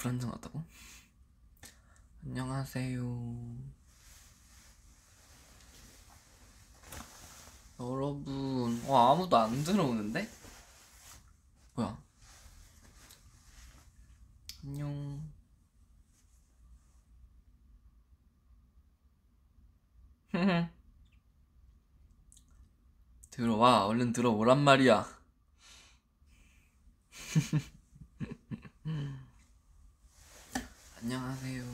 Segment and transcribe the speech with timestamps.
[0.00, 0.64] 불안정하다고?
[2.24, 3.04] 안녕하세요.
[7.78, 10.26] 여러분, 와, 아무도 안 들어오는데?
[11.74, 12.02] 뭐야?
[14.64, 15.20] 안녕.
[23.30, 25.06] 들어와, 얼른 들어오란 말이야.
[31.02, 31.64] 안녕하세요.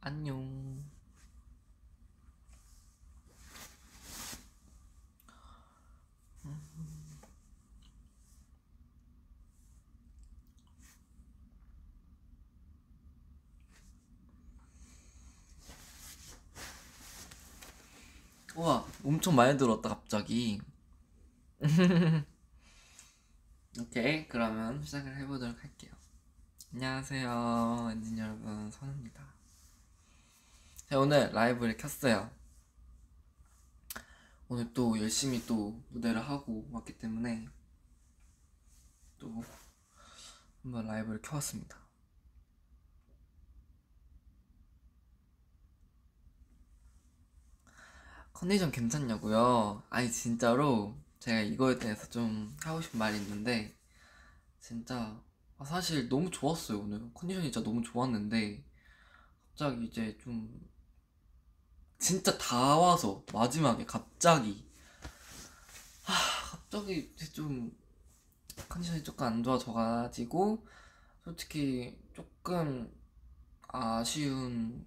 [0.00, 0.84] 안녕.
[18.56, 20.60] 우와, 엄청 많이 들었다, 갑자기.
[23.80, 25.92] 오케이, 그러면 시작을 해보도록 할게요.
[26.74, 29.24] 안녕하세요, 엔진 여러분, 선우입니다.
[30.86, 32.30] 자, 오늘 라이브를 켰어요.
[34.48, 37.48] 오늘 또 열심히 또 무대를 하고 왔기 때문에
[39.18, 39.42] 또
[40.62, 41.78] 한번 라이브를 켜왔습니다.
[48.34, 49.82] 컨디션 괜찮냐고요?
[49.88, 50.94] 아니 진짜로
[51.24, 53.74] 제가 이거에 대해서 좀 하고 싶은 말이 있는데
[54.60, 55.18] 진짜
[55.56, 57.00] 아, 사실 너무 좋았어요 오늘.
[57.14, 58.62] 컨디션이 진짜 너무 좋았는데
[59.48, 60.68] 갑자기 이제 좀
[61.98, 64.68] 진짜 다 와서 마지막에 갑자기
[66.02, 66.12] 하,
[66.50, 67.74] 갑자기 좀
[68.68, 70.66] 컨디션이 조금 안 좋아져가지고
[71.24, 72.92] 솔직히 조금
[73.68, 74.84] 아쉬운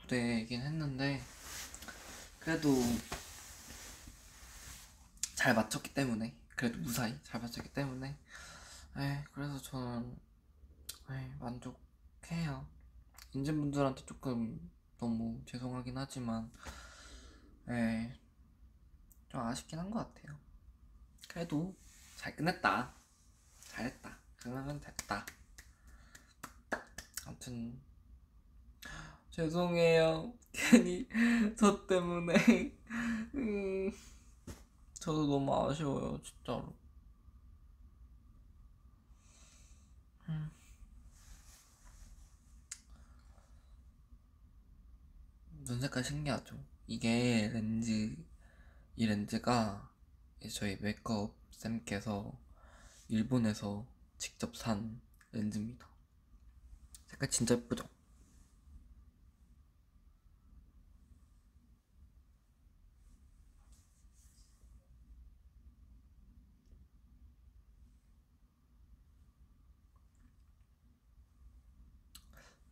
[0.00, 1.22] 무대이긴 했는데
[2.40, 2.74] 그래도
[5.46, 8.18] 잘 맞췄기 때문에 그래도 무사히 잘 맞췄기 때문에.
[8.96, 10.18] 에 그래서 저는
[11.08, 12.66] 에 만족해요.
[13.32, 14.58] 인진분들한테 조금
[14.98, 16.50] 너무 죄송하긴 하지만
[17.68, 20.36] 에좀 아쉽긴 한 것 같아요.
[21.28, 21.76] 그래도
[22.16, 22.92] 잘 끝냈다.
[23.60, 24.18] 잘했다.
[24.38, 25.24] 그러면 됐다.
[27.24, 27.80] 아무튼
[29.30, 30.34] 죄송해요.
[30.50, 31.08] 괜히
[31.56, 32.34] 저 때문에.
[33.36, 33.92] 음,
[35.06, 36.74] 저도 너무 아쉬워요 진짜로.
[40.28, 40.50] 음.
[45.64, 46.56] 눈 색깔 신기하죠?
[46.88, 48.16] 이게 렌즈
[48.96, 49.88] 이 렌즈가
[50.52, 52.32] 저희 메이크업 쌤께서
[53.08, 53.86] 일본에서
[54.18, 55.00] 직접 산
[55.30, 55.86] 렌즈입니다.
[57.06, 57.88] 색깔 진짜 예쁘죠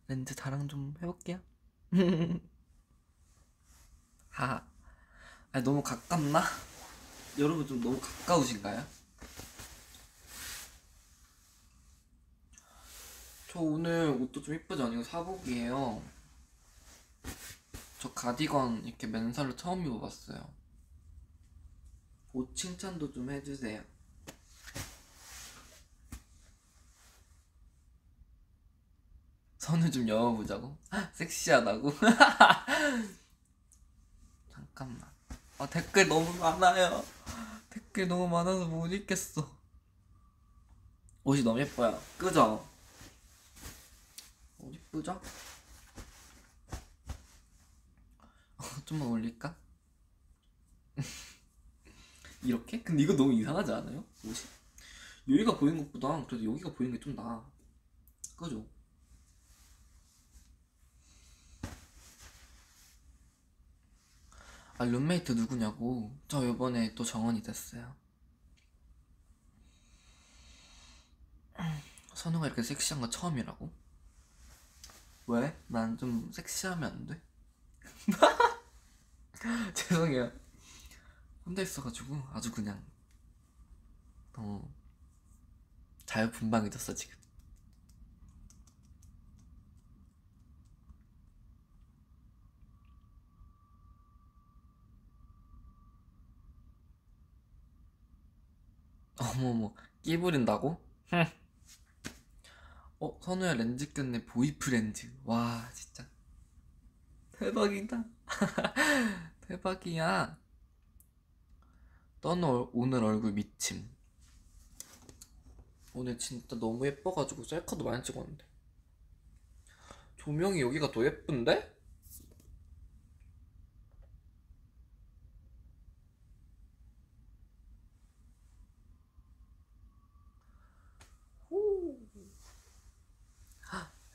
[0.07, 1.39] 렌즈 자랑 좀 해볼게요.
[4.29, 4.65] 하.
[5.51, 6.43] 아 너무 가깝나?
[7.39, 8.85] 여러분 좀 너무 가까우신가요?
[13.49, 15.01] 저 오늘 옷도 좀 이쁘지 않아요?
[15.03, 16.01] 사복이에요.
[17.99, 20.53] 저 가디건 이렇게 맨살로 처음 입어봤어요.
[22.33, 23.81] 옷 칭찬도 좀 해주세요.
[29.65, 30.77] 선을 좀 여어보자고?
[31.13, 31.91] 섹시하다고?
[34.53, 35.11] 잠깐만.
[35.57, 37.03] 아, 댓글 너무 많아요.
[37.71, 39.49] 댓글 너무 많아서 못 읽겠어.
[41.23, 41.99] 옷이 너무 예뻐요.
[42.19, 42.63] 그죠?
[44.59, 45.19] 옷 이쁘죠?
[48.85, 49.55] 좀만 올릴까?
[52.43, 52.83] 이렇게?
[52.83, 54.05] 근데 이거 너무 이상하지 않아요?
[54.23, 54.35] 옷이?
[55.27, 57.43] 여기가 보이는 것보다 그래도 여기가 보이는 게 좀 나아.
[58.37, 58.63] 그죠?
[64.77, 66.17] 아, 룸메이트 누구냐고.
[66.27, 67.95] 저 요번에 또 정원이 됐어요.
[72.13, 73.69] 선우가 이렇게 섹시한 거 처음이라고?
[75.27, 75.55] 왜?
[75.67, 77.21] 난 좀 섹시하면 안 돼?
[79.73, 80.31] 죄송해요.
[81.45, 82.83] 혼자 있어가지고 아주 그냥
[84.37, 84.73] 어
[86.05, 87.17] 자유분방해졌어 지금.
[99.33, 99.73] 어머머
[100.03, 100.77] 끼 부린다고?
[102.99, 106.05] 어 선우야 렌즈 꼈네 보이프 렌즈 와 진짜
[107.37, 108.03] 대박이다
[109.47, 110.37] 대박이야
[112.21, 113.87] 떤 얼- 오늘 얼굴 미침.
[115.93, 118.45] 오늘 진짜 너무 예뻐가지고 셀카도 많이 찍었는데.
[120.17, 121.73] 조명이 여기가 더 예쁜데?
[131.49, 131.97] 후.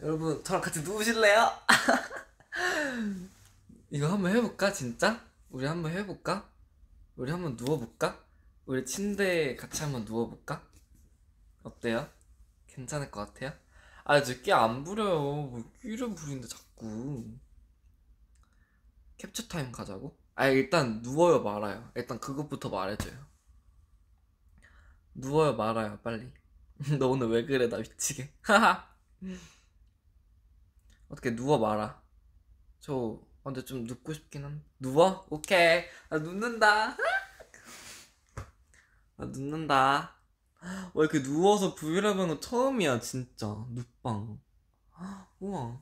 [0.03, 1.51] 여러분, 저랑 같이 누우실래요?
[3.91, 5.23] 이거 한번 해볼까, 진짜?
[5.51, 6.49] 우리 한번 해볼까?
[7.17, 8.25] 우리 한번 누워볼까?
[8.65, 10.67] 우리 침대에 같이 한번 누워볼까?
[11.65, 12.09] 어때요?
[12.69, 13.53] 괜찮을 것 같아요?
[14.05, 15.21] 아, 저끼안 부려요.
[15.21, 17.39] 뭐 끼를 부리는데 자꾸.
[19.19, 20.17] 캡처 타임 가자고?
[20.35, 21.93] 아, 일단 누워요, 말아요.
[21.95, 23.13] 일단 그것부터 말해줘요.
[25.13, 26.33] 누워요, 말아요, 빨리.
[26.99, 28.33] 너 오늘 왜 그래, 나 미치게.
[28.41, 28.89] 하하.
[31.11, 32.01] 어떻게 누워 말아.
[32.81, 34.65] 저 근데 좀 눕고 싶긴 한.
[34.79, 35.27] 누워?
[35.29, 35.85] 오케이.
[36.09, 36.97] 나 눕는다.
[39.17, 40.17] 나 눕는다.
[40.95, 44.41] 와 이렇게 누워서 브이로그 하는 거 처음이야 진짜 눕방.
[45.41, 45.81] 우와.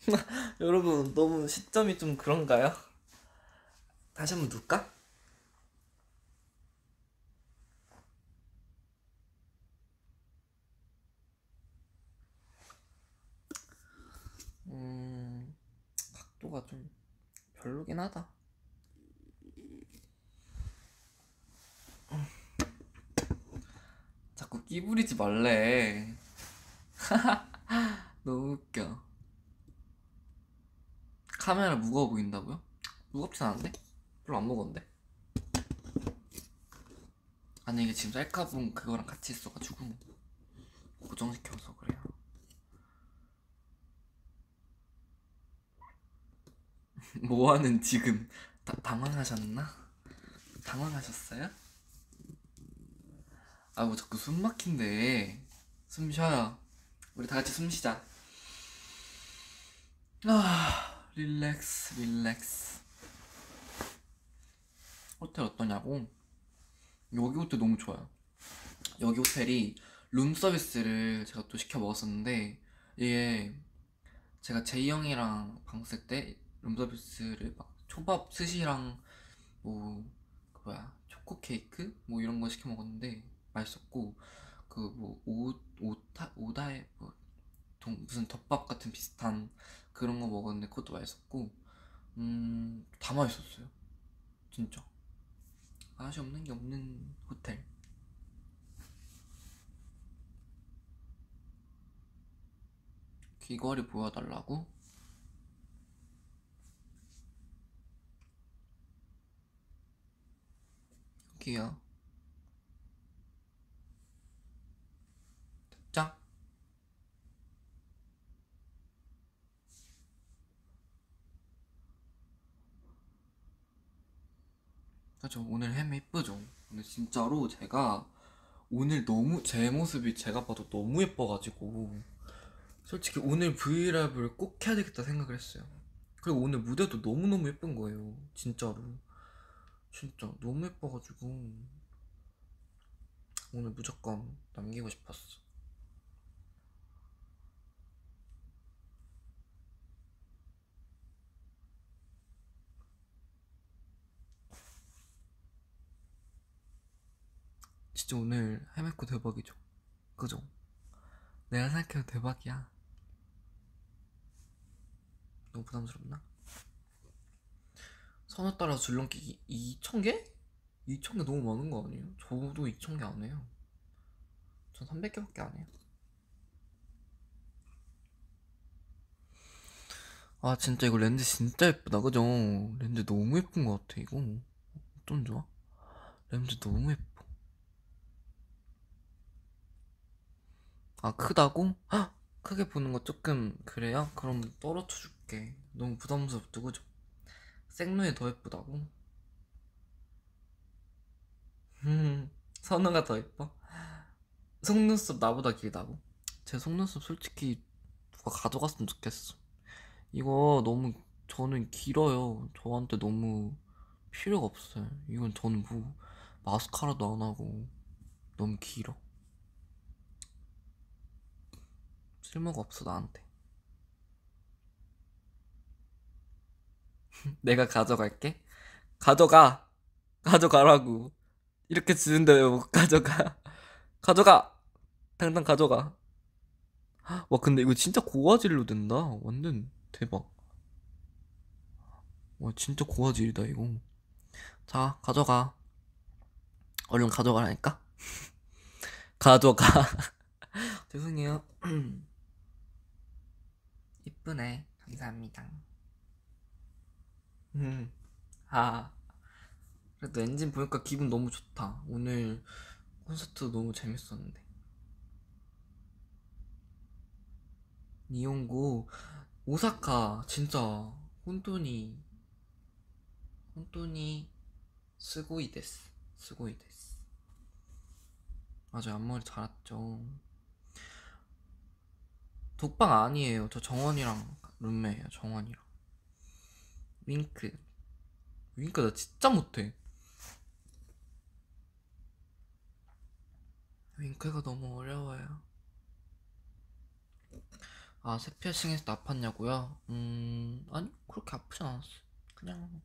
[0.60, 2.74] 여러분 너무 시점이 좀 그런가요?
[4.12, 4.93] 다시 한번 눕까?
[14.74, 15.56] 음,
[16.12, 16.90] 각도가 좀
[17.54, 18.28] 별로긴 하다.
[24.34, 26.14] 자꾸 끼부리지 말래.
[28.24, 29.02] 너무 웃겨.
[31.26, 32.60] 카메라 무거워 보인다고요?
[33.12, 33.72] 무겁진 않은데?
[34.24, 34.86] 별로 안 무거운데?
[37.64, 39.96] 아니 이게 지금 셀카봉 그거랑 같이 있어가지고
[41.00, 42.13] 고정시켜서 그래요.
[47.22, 48.28] 뭐하는 지금
[48.64, 49.70] 다, 당황하셨나?
[50.64, 51.50] 당황하셨어요?
[53.76, 55.40] 아 뭐 자꾸 숨 막힌대
[55.88, 56.56] 숨 쉬어요
[57.16, 58.00] 우리 다 같이 숨 쉬자
[60.26, 62.80] 아 릴렉스 릴렉스
[65.20, 66.06] 호텔 어떠냐고?
[67.14, 68.08] 여기 호텔 너무 좋아요
[69.00, 69.74] 여기 호텔이
[70.12, 72.60] 룸 서비스를 제가 또 시켜 먹었었는데
[72.96, 73.54] 이게
[74.40, 78.98] 제가 제이 형이랑 방쓸때 룸서비스를 막 초밥 스시랑
[79.62, 80.04] 뭐
[80.54, 83.22] 그 뭐야 초코 케이크 뭐 이런 거 시켜 먹었는데
[83.52, 84.14] 맛있었고
[84.68, 85.20] 그 뭐
[85.80, 87.12] 오타 오다에 뭐
[87.80, 89.50] 동- 무슨 덮밥 같은 비슷한
[89.92, 91.50] 그런 거 먹었는데 그것도 맛있었고
[92.18, 93.68] 음 다 맛있었어요.
[94.50, 94.82] 진짜.
[95.96, 97.64] 맛이 없는 게 없는 호텔.
[103.38, 104.66] 귀걸이 보여달라고?
[115.92, 116.16] 됐죠?
[125.20, 125.46] 그죠?
[125.48, 126.40] 오늘 햄 예쁘죠?
[126.68, 128.06] 근데 진짜로 제가
[128.70, 132.02] 오늘 너무 제 모습이 제가 봐도 너무 예뻐가지고
[132.84, 135.64] 솔직히 오늘 브이랩을 꼭 해야 되겠다 생각을 했어요.
[136.22, 138.14] 그리고 오늘 무대도 너무너무 예쁜 거예요.
[138.34, 138.82] 진짜로.
[139.94, 141.54] 진짜 너무 예뻐가지고
[143.52, 145.38] 오늘 무조건 남기고 싶었어.
[157.94, 159.54] 진짜 오늘 헤메코 대박이죠.
[160.16, 160.42] 그죠?
[161.50, 162.68] 내가 생각해도 대박이야.
[165.52, 166.33] 너무 부담스럽나?
[168.34, 170.24] 선호 따라 줄넘기 2,000개?
[170.88, 172.02] 2,000개 너무 많은 거 아니에요?
[172.18, 173.46] 저도 2,000개 안 해요.
[174.72, 175.66] 전 300개밖에 안 해요.
[180.40, 182.22] 아, 진짜 이거 렌즈 진짜 예쁘다, 그죠?
[182.80, 184.20] 렌즈 너무 예쁜 것 같아, 이거.
[185.00, 185.46] 어쩜 좋아?
[186.30, 187.24] 렌즈 너무 예뻐.
[191.02, 191.76] 아, 크다고?
[191.92, 192.12] 헉!
[192.42, 194.10] 크게 보는 거 조금 그래요?
[194.16, 195.54] 그럼 떨어져 줄게.
[195.72, 196.82] 너무 부담스럽다, 그죠?
[197.74, 198.86] 생눈이 더 예쁘다고?
[201.84, 202.30] 음,
[202.62, 203.50] 선우가 더 예뻐?
[204.62, 205.98] 속눈썹 나보다 길다고?
[206.44, 207.60] 제 속눈썹 솔직히
[208.12, 209.34] 누가 가져갔으면 좋겠어.
[210.12, 210.94] 이거 너무
[211.26, 212.48] 저는 길어요.
[212.56, 213.56] 저한테 너무
[214.12, 214.88] 필요가 없어요.
[215.08, 215.96] 이건 저는 뭐
[216.44, 217.66] 마스카라도 안 하고
[218.36, 218.94] 너무 길어.
[222.22, 223.23] 쓸모가 없어 나한테.
[227.42, 228.40] 내가 가져갈게.
[228.98, 229.68] 가져가.
[230.24, 231.12] 가져가라고.
[231.68, 233.36] 이렇게 주는데 왜 못 가져가.
[234.02, 234.54] 가져가.
[235.18, 235.94] 당장 가져가.
[237.28, 238.96] 와 근데 이거 진짜 고화질로 된다.
[239.22, 240.28] 완전 대박.
[242.38, 243.68] 와 진짜 고화질이다 이거.
[244.66, 245.54] 자 가져가.
[246.88, 247.78] 얼른 가져가라니까.
[249.18, 249.64] 가져가.
[250.90, 251.42] 죄송해요.
[254.06, 254.64] 이쁘네.
[254.80, 255.50] 감사합니다
[257.56, 257.90] 음.
[258.48, 258.90] 아.
[259.98, 261.82] 그래도 엔진 보니까 기분 너무 좋다.
[261.88, 262.42] 오늘
[263.04, 264.42] 콘서트 너무 재밌었는데.
[268.10, 268.88] 니온고
[269.46, 270.60] 오사카 진짜
[271.24, 271.98] 本当
[273.56, 274.28] に 本当
[274.98, 276.98] に すごいです すごいです.
[278.70, 280.04] 맞아요 앞머리 잘랐죠.
[282.56, 283.48] 독방 아니에요.
[283.50, 285.63] 저 정원이랑 룸메예요 정원이랑
[287.06, 287.50] 윙크.
[288.56, 289.72] 윙크 나 진짜 못해.
[293.98, 295.42] 윙크가 너무 어려워요.
[298.02, 299.76] 아 새피어싱에서 아팠냐고요?
[299.90, 302.00] 음 아니 그렇게 아프진 않았어요
[302.34, 302.80] 그냥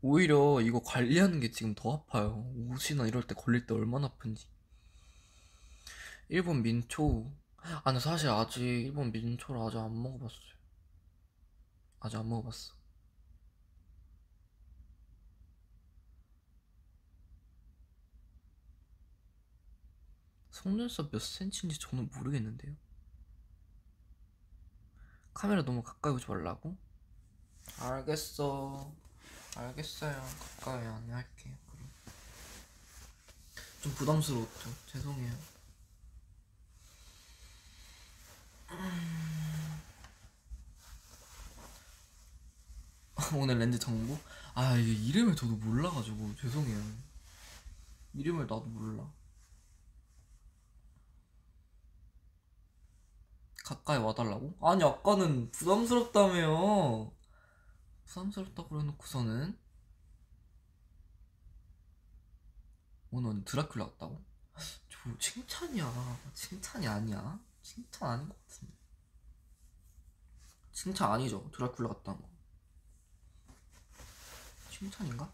[0.00, 2.50] 오히려 이거 관리하는 게 지금 더 아파요.
[2.70, 4.46] 옷이나 이럴 때 걸릴 때 얼마나 아픈지.
[6.28, 7.30] 일본 민초.
[7.56, 10.55] 아 근데 사실 아직 일본 민초를 아직 안 먹어봤어요
[12.06, 12.72] 아직 안 먹어봤어.
[20.50, 22.74] 속눈썹 몇 센치인지 저는 모르겠는데요.
[25.34, 26.76] 카메라 너무 가까이 오지 말라고?
[27.78, 28.90] 알겠어.
[29.56, 30.22] 알겠어요.
[30.60, 31.90] 가까이 안 할게요 그럼.
[33.82, 34.70] 좀 부담스러웠죠.
[34.86, 35.36] 죄송해요
[43.34, 44.18] 오늘 렌즈 정보?
[44.54, 46.82] 아 이게 이름을 저도 몰라가지고 죄송해요.
[48.14, 49.10] 이름을 나도 몰라.
[53.64, 54.56] 가까이 와달라고?
[54.60, 57.12] 아니 아까는 부담스럽다며요.
[58.04, 59.58] 부담스럽다고 그래놓고서는?
[63.10, 64.22] 오늘 드라큘라 같다고?
[64.88, 66.20] 저 칭찬이야.
[66.34, 67.40] 칭찬이 아니야.
[67.62, 68.74] 칭찬 아닌 것 같은데.
[70.72, 71.50] 칭찬 아니죠.
[71.50, 72.35] 드라큘라 같다는 거
[74.78, 75.30] 칭찬인가?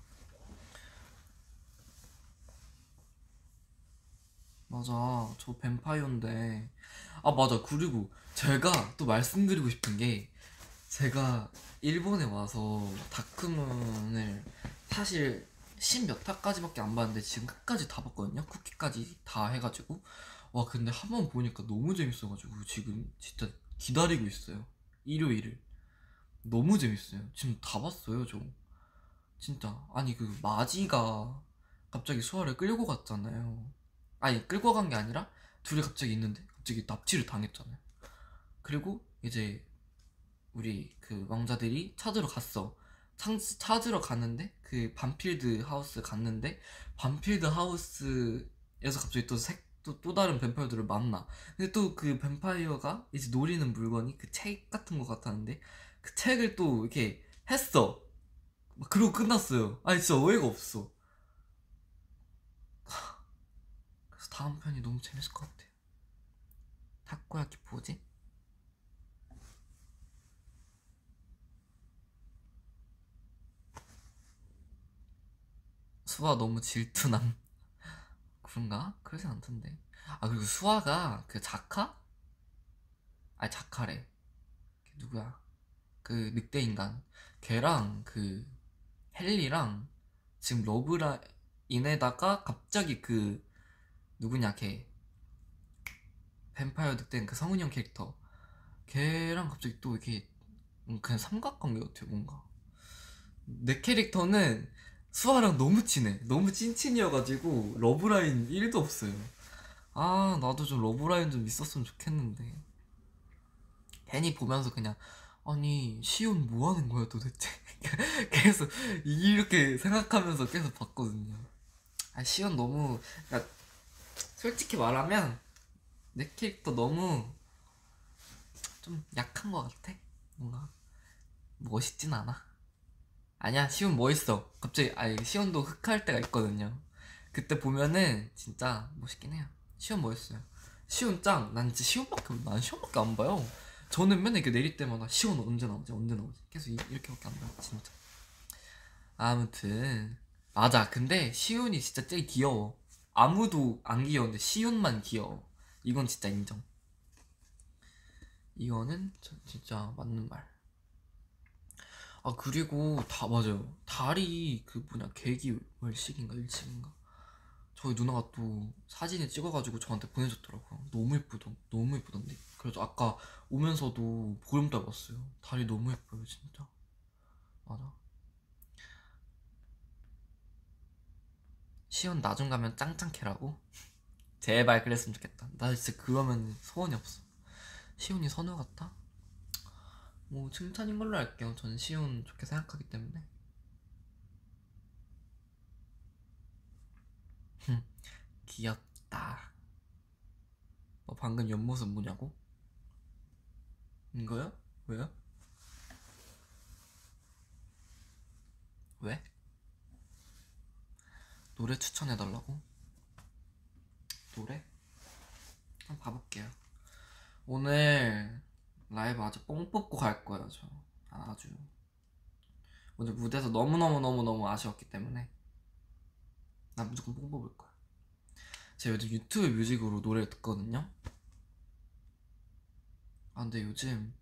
[4.68, 4.92] 맞아.
[5.38, 6.68] 저 뱀파이어인데.
[7.22, 7.62] 아 맞아.
[7.62, 10.28] 그리고 제가 또 말씀드리고 싶은 게
[10.88, 11.50] 제가
[11.82, 14.44] 일본에 와서 다크문을
[14.88, 15.46] 사실
[15.78, 18.44] 10몇 화까지밖에 안 봤는데 지금 끝까지 다 봤거든요?
[18.46, 20.00] 쿠키까지 다 해가지고.
[20.52, 24.64] 와 근데 한 번 보니까 너무 재밌어가지고 지금 진짜 기다리고 있어요.
[25.04, 25.58] 일요일을.
[26.44, 27.20] 너무 재밌어요.
[27.34, 28.40] 지금 다 봤어요 저
[29.42, 29.86] 진짜.
[29.94, 31.42] 아니 그 마지가
[31.90, 33.70] 갑자기 수아를 끌고 갔잖아요.
[34.20, 35.30] 아니 끌고 간 게 아니라
[35.64, 37.76] 둘이 갑자기 있는데 갑자기 납치를 당했잖아요.
[38.62, 39.66] 그리고 이제
[40.54, 42.76] 우리 그 왕자들이 찾으러 갔어.
[43.16, 46.60] 창, 찾으러 갔는데 그 반필드 하우스 갔는데
[46.96, 51.26] 반필드 하우스에서 갑자기 또 색, 또, 또 다른 뱀파이어들을 만나.
[51.56, 55.60] 근데 또 그 뱀파이어가 이제 노리는 물건이 그 책 같은 것 같았는데
[56.02, 58.00] 그 책을 또 이렇게 했어.
[58.02, 58.11] 막
[58.90, 59.78] 그러고 끝났어요.
[59.84, 60.90] 아니 진짜 어이가 없어.
[64.10, 65.68] 그래서 다음 편이 너무 재밌을 것 같아요.
[67.04, 68.00] 타코야키 뭐지?
[76.04, 77.34] 수아 너무 질투남.
[78.42, 78.94] 그런가?
[79.02, 79.76] 그러진 않던데.
[80.20, 81.96] 아 그리고 수아가 그 자카?
[83.38, 84.06] 아니 자카래.
[84.84, 85.38] 걔 누구야?
[86.02, 87.02] 그 늑대 인간.
[87.40, 88.46] 걔랑 그
[89.14, 89.88] 헨리랑
[90.40, 93.42] 지금 러브라인에다가 갑자기 그
[94.18, 94.86] 누구냐 걔.
[96.54, 98.14] 뱀파이어 늑대인 그 성은형 캐릭터.
[98.86, 100.28] 걔랑 갑자기 또 이렇게
[100.88, 102.42] 음, 그냥 삼각관계 같아요 뭔가.
[103.44, 104.68] 내 캐릭터는
[105.12, 106.18] 수하랑 너무 친해.
[106.24, 109.12] 너무 찐친이어가지고 러브라인 1도 없어요.
[109.94, 112.44] 아 나도 좀 러브라인 좀 있었으면 좋겠는데.
[114.06, 114.94] 괜히 보면서 그냥
[115.44, 117.48] 아니 시온 뭐 하는 거야 도대체
[118.30, 118.70] 계속
[119.04, 121.34] 이렇게 생각하면서 계속 봤거든요.
[122.14, 123.50] 아 시온 너무 그러니까
[124.36, 125.38] 솔직히 말하면
[126.12, 127.26] 내 캐릭터 너무
[128.82, 129.96] 좀 약한 것 같아?
[130.36, 130.68] 뭔가
[131.58, 132.44] 멋있진 않아?
[133.38, 134.50] 아니야 시온 멋있어.
[134.60, 136.76] 갑자기 아니 시온도 흑할 때가 있거든요.
[137.32, 139.44] 그때 보면은 진짜 멋있긴 해요.
[139.78, 140.40] 시온 멋있어요.
[140.88, 143.42] 시온 짱 난 진짜 시온밖에 난 시온밖에 안 봐요
[143.92, 145.92] 저는 맨날 이렇게 내릴 때마다 시온 언제 나오지?
[145.92, 146.40] 언제 나오지?
[146.50, 147.92] 계속 이, 렇게밖에 안 봐요 진짜.
[149.18, 150.16] 아무튼
[150.54, 150.88] 맞아.
[150.88, 152.74] 근데 시온이 진짜 제일 귀여워.
[153.12, 155.46] 아무도 안 귀여운데 시온만 귀여워.
[155.84, 156.62] 이건 진짜 인정.
[158.56, 160.42] 이거는 저- 진짜 맞는 말.
[162.22, 163.76] 아 그리고 다 맞아요.
[163.84, 166.90] 달이 그 뭐냐 계기 월식인가 일식인가
[167.82, 170.86] 저희 누나가 또 사진을 찍어가지고 저한테 보내줬더라고요.
[170.92, 172.36] 너무 예쁘던 너무 예쁘던데.
[172.56, 173.18] 그래서 아까
[173.50, 175.18] 오면서도 보름달 봤어요.
[175.40, 176.64] 달이 너무 예뻐요 진짜.
[177.64, 177.92] 맞아.
[181.88, 183.58] 시온 나중 가면 짱짱캐라고?
[184.38, 185.48] 제발 그랬으면 좋겠다.
[185.58, 187.20] 나 진짜 그러면 소원이 없어.
[187.96, 188.92] 시온이 선우 같다?
[190.28, 191.52] 뭐 칭찬인 걸로 할게요.
[191.56, 193.26] 전 시온 좋게 생각하기 때문에
[198.46, 199.52] 귀엽다
[201.06, 202.32] 어, 방금 옆모습 뭐냐고?
[204.14, 204.52] 이거요?
[204.86, 205.10] 왜요?
[209.00, 209.22] 왜?
[211.56, 212.58] 노래 추천해달라고?
[214.34, 214.64] 노래?
[215.86, 216.48] 한번 봐볼게요.
[217.46, 218.40] 오늘
[218.90, 220.66] 라이브 아주 뽕 뽑고 갈 거예요, 저.
[221.10, 221.48] 아주.
[222.96, 225.28] 오늘 무대에서 너무너무너무너무 아쉬웠기 때문에.
[226.74, 227.70] 나 무조건 뽕 뽑을 거야.
[228.76, 230.90] 제가 요즘 유튜브 뮤직으로 노래를 듣거든요.
[233.34, 234.14] 아, 근데 요즘,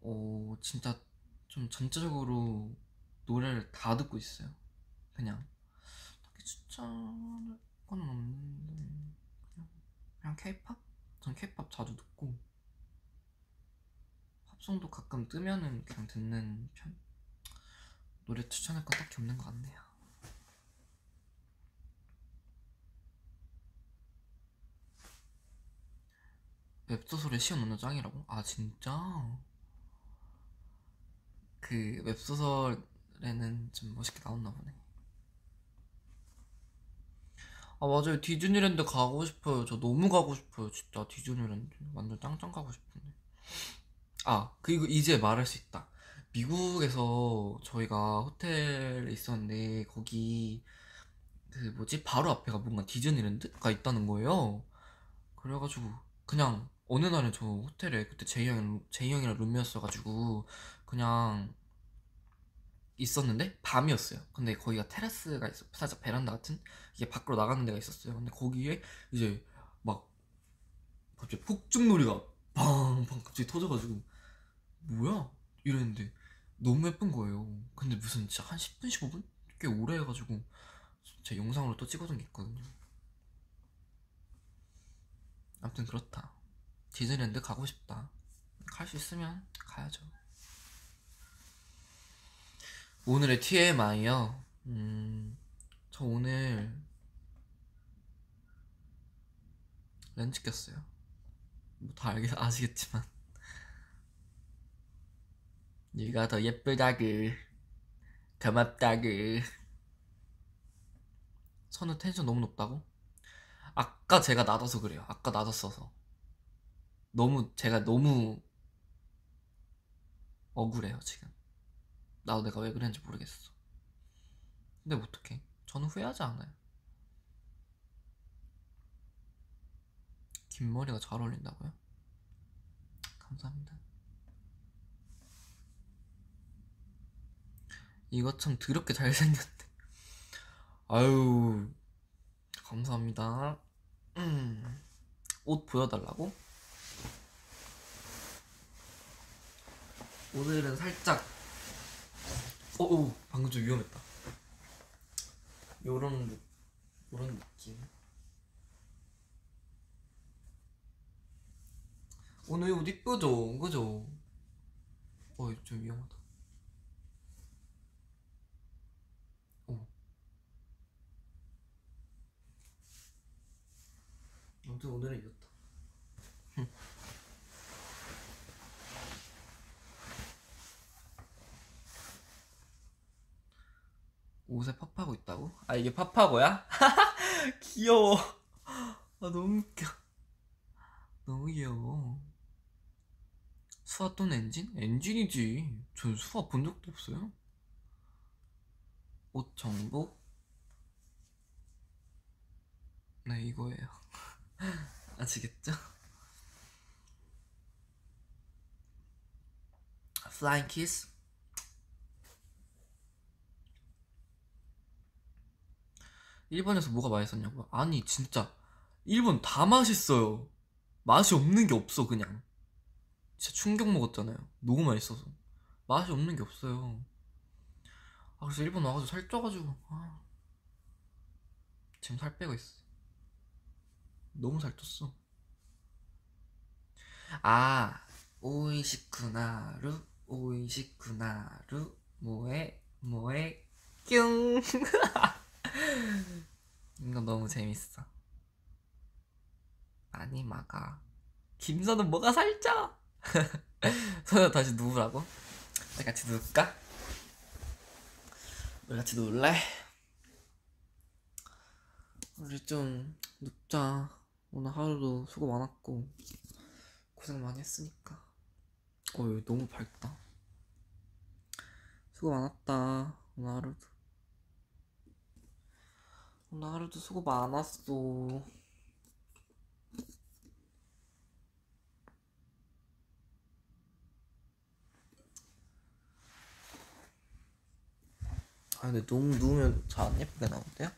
[0.00, 1.00] 어, 진짜
[1.48, 2.74] 좀 전체적으로
[3.26, 4.48] 노래를 다 듣고 있어요.
[5.12, 5.46] 그냥.
[6.22, 9.16] 딱히 추천할 건 없는데
[9.54, 9.68] 그냥
[10.20, 10.78] 그냥 케이팝?
[11.20, 12.36] 전 케이팝 자주 듣고
[14.46, 16.96] 팝송도 가끔 뜨면은 그냥 듣는 편
[18.26, 19.93] 노래 추천할 건 딱히 없는 것 같네요
[26.88, 28.24] 웹소설에 시온 언어 짱이라고?
[28.28, 29.38] 아 진짜?
[31.60, 34.72] 그 웹소설에는 좀 멋있게 나왔나 보네.
[37.80, 38.20] 아 맞아요.
[38.20, 39.64] 디즈니랜드 가고 싶어요.
[39.64, 41.06] 저 너무 가고 싶어요 진짜.
[41.08, 41.74] 디즈니랜드.
[41.94, 43.06] 완전 짱짱 가고 싶은데.
[44.26, 45.88] 아 그리고 이제 말할 수 있다.
[46.32, 50.62] 미국에서 저희가 호텔에 있었는데 거기
[51.50, 52.04] 그 뭐지?
[52.04, 54.62] 바로 앞에가 뭔가 디즈니랜드가 있다는 거예요.
[55.36, 55.92] 그래가지고
[56.26, 60.46] 그냥 어느 날은 저 호텔에 그때 제이 형이랑 제이 형이랑 룸메였어가지고
[60.84, 61.54] 그냥
[62.96, 64.20] 있었는데 밤이었어요.
[64.32, 66.60] 근데 거기가 테라스가 있어 살짝 베란다 같은
[66.94, 68.14] 이게 밖으로 나가는 데가 있었어요.
[68.14, 69.44] 근데 거기에 이제
[69.82, 70.08] 막
[71.16, 74.00] 갑자기 폭죽놀이가 팡팡 갑자기 터져가지고
[74.82, 75.30] 뭐야
[75.64, 76.12] 이랬는데
[76.58, 77.46] 너무 예쁜 거예요.
[77.74, 79.22] 근데 무슨 진짜 한 10분 15분
[79.58, 80.40] 꽤 오래 해가지고
[81.22, 82.62] 제 영상으로 또 찍어둔 게 있거든요.
[85.60, 86.33] 아무튼 그렇다.
[86.94, 88.08] 디즈니랜드 가고 싶다.
[88.66, 90.02] 갈 수 있으면 가야죠.
[93.06, 94.42] 오늘의 TMI요.
[94.66, 95.36] 음,
[95.90, 96.74] 저 오늘
[100.16, 100.76] 렌즈 꼈어요.
[101.78, 103.04] 뭐 다 알겠, 아시겠지만.
[105.92, 107.32] 네가 더 예쁘다그.
[108.40, 109.40] 고맙다그.
[111.70, 112.82] 선우 텐션 너무 높다고?
[113.74, 115.04] 아까 제가 낮아서 그래요.
[115.08, 115.92] 아까 낮았어서.
[117.14, 118.42] 너무, 제가 너무
[120.52, 121.32] 억울해요, 지금.
[122.24, 123.52] 나도 내가 왜 그랬는지 모르겠어.
[124.82, 125.40] 근데 뭐 어떡해.
[125.66, 126.52] 저는 후회하지 않아요.
[130.48, 131.72] 긴 머리가 잘 어울린다고요?
[133.20, 133.76] 감사합니다.
[138.10, 139.64] 이거 참 더럽게 잘생겼네.
[140.88, 141.72] 아유,
[142.64, 143.58] 감사합니다.
[144.16, 144.82] 음,
[145.44, 146.43] 옷 보여달라고?
[150.34, 151.22] 오늘은 살짝
[152.78, 154.00] 어, 어 방금 좀 위험했다.
[155.86, 156.38] 요런 느-
[157.12, 157.80] 요런 느낌.
[162.48, 164.04] 오늘 옷 이쁘죠, 그죠?
[165.38, 166.16] 어, 좀 위험하다.
[169.68, 169.86] 어.
[174.66, 175.33] 아무튼 오늘은 이렇다.
[184.46, 185.56] 옷에 팝하고 있다고?
[185.66, 186.66] 아 이게 팝하고야?
[187.60, 188.16] 귀여워.
[188.64, 189.86] 아 너무 웃겨.
[191.26, 192.20] 너무 귀여워.
[193.84, 194.72] 수하 또는 엔진?
[194.76, 195.84] 엔진이지.
[195.94, 197.32] 전 수하 본 적도 없어요.
[199.32, 200.22] 옷 정보?
[203.26, 203.88] 네 이거예요.
[205.18, 205.72] 아시겠죠?
[210.38, 211.13] Flying kiss?
[216.54, 217.66] 일본에서 뭐가 맛있었냐고요?
[217.72, 218.54] 아니 진짜
[219.04, 220.48] 일본 다 맛있어요.
[221.02, 222.42] 맛이 없는 게 없어 그냥.
[223.36, 224.36] 진짜 충격 먹었잖아요.
[224.60, 225.24] 너무 맛있어서
[225.86, 227.04] 맛이 없는 게 없어요.
[228.38, 230.20] 아 그래서 일본 와가지고 살 쪄가지고 아,
[232.00, 232.76] 지금 살 빼고 있어.
[234.32, 235.12] 너무 살 쪘어.
[237.42, 238.00] 아
[238.40, 243.66] 오이시쿠나루 오이시쿠나루 뭐에 뭐에
[244.04, 244.62] 뀨
[247.00, 248.04] 이거 너무 재밌어.
[250.10, 251.00] 많이 막아.
[251.58, 252.96] 김선은 뭐가 살쪄?
[254.24, 255.24] 선우 다시 누우라고?
[255.96, 256.74] 우리 같이 누울까?
[258.86, 259.54] 우리 같이 누울래?
[262.38, 264.10] 우리 좀 눕자.
[264.52, 266.08] 오늘 하루도 수고 많았고
[267.14, 268.14] 고생 많이 했으니까.
[269.14, 270.16] 어, 여기 너무 밝다.
[272.14, 273.16] 수고 많았다.
[273.36, 273.93] 오늘 하루도.
[276.54, 277.82] 오늘 하루도 수고 많았어.
[288.76, 290.90] 아 근데 너무 누우면 잘 안 예쁘게 나온대요?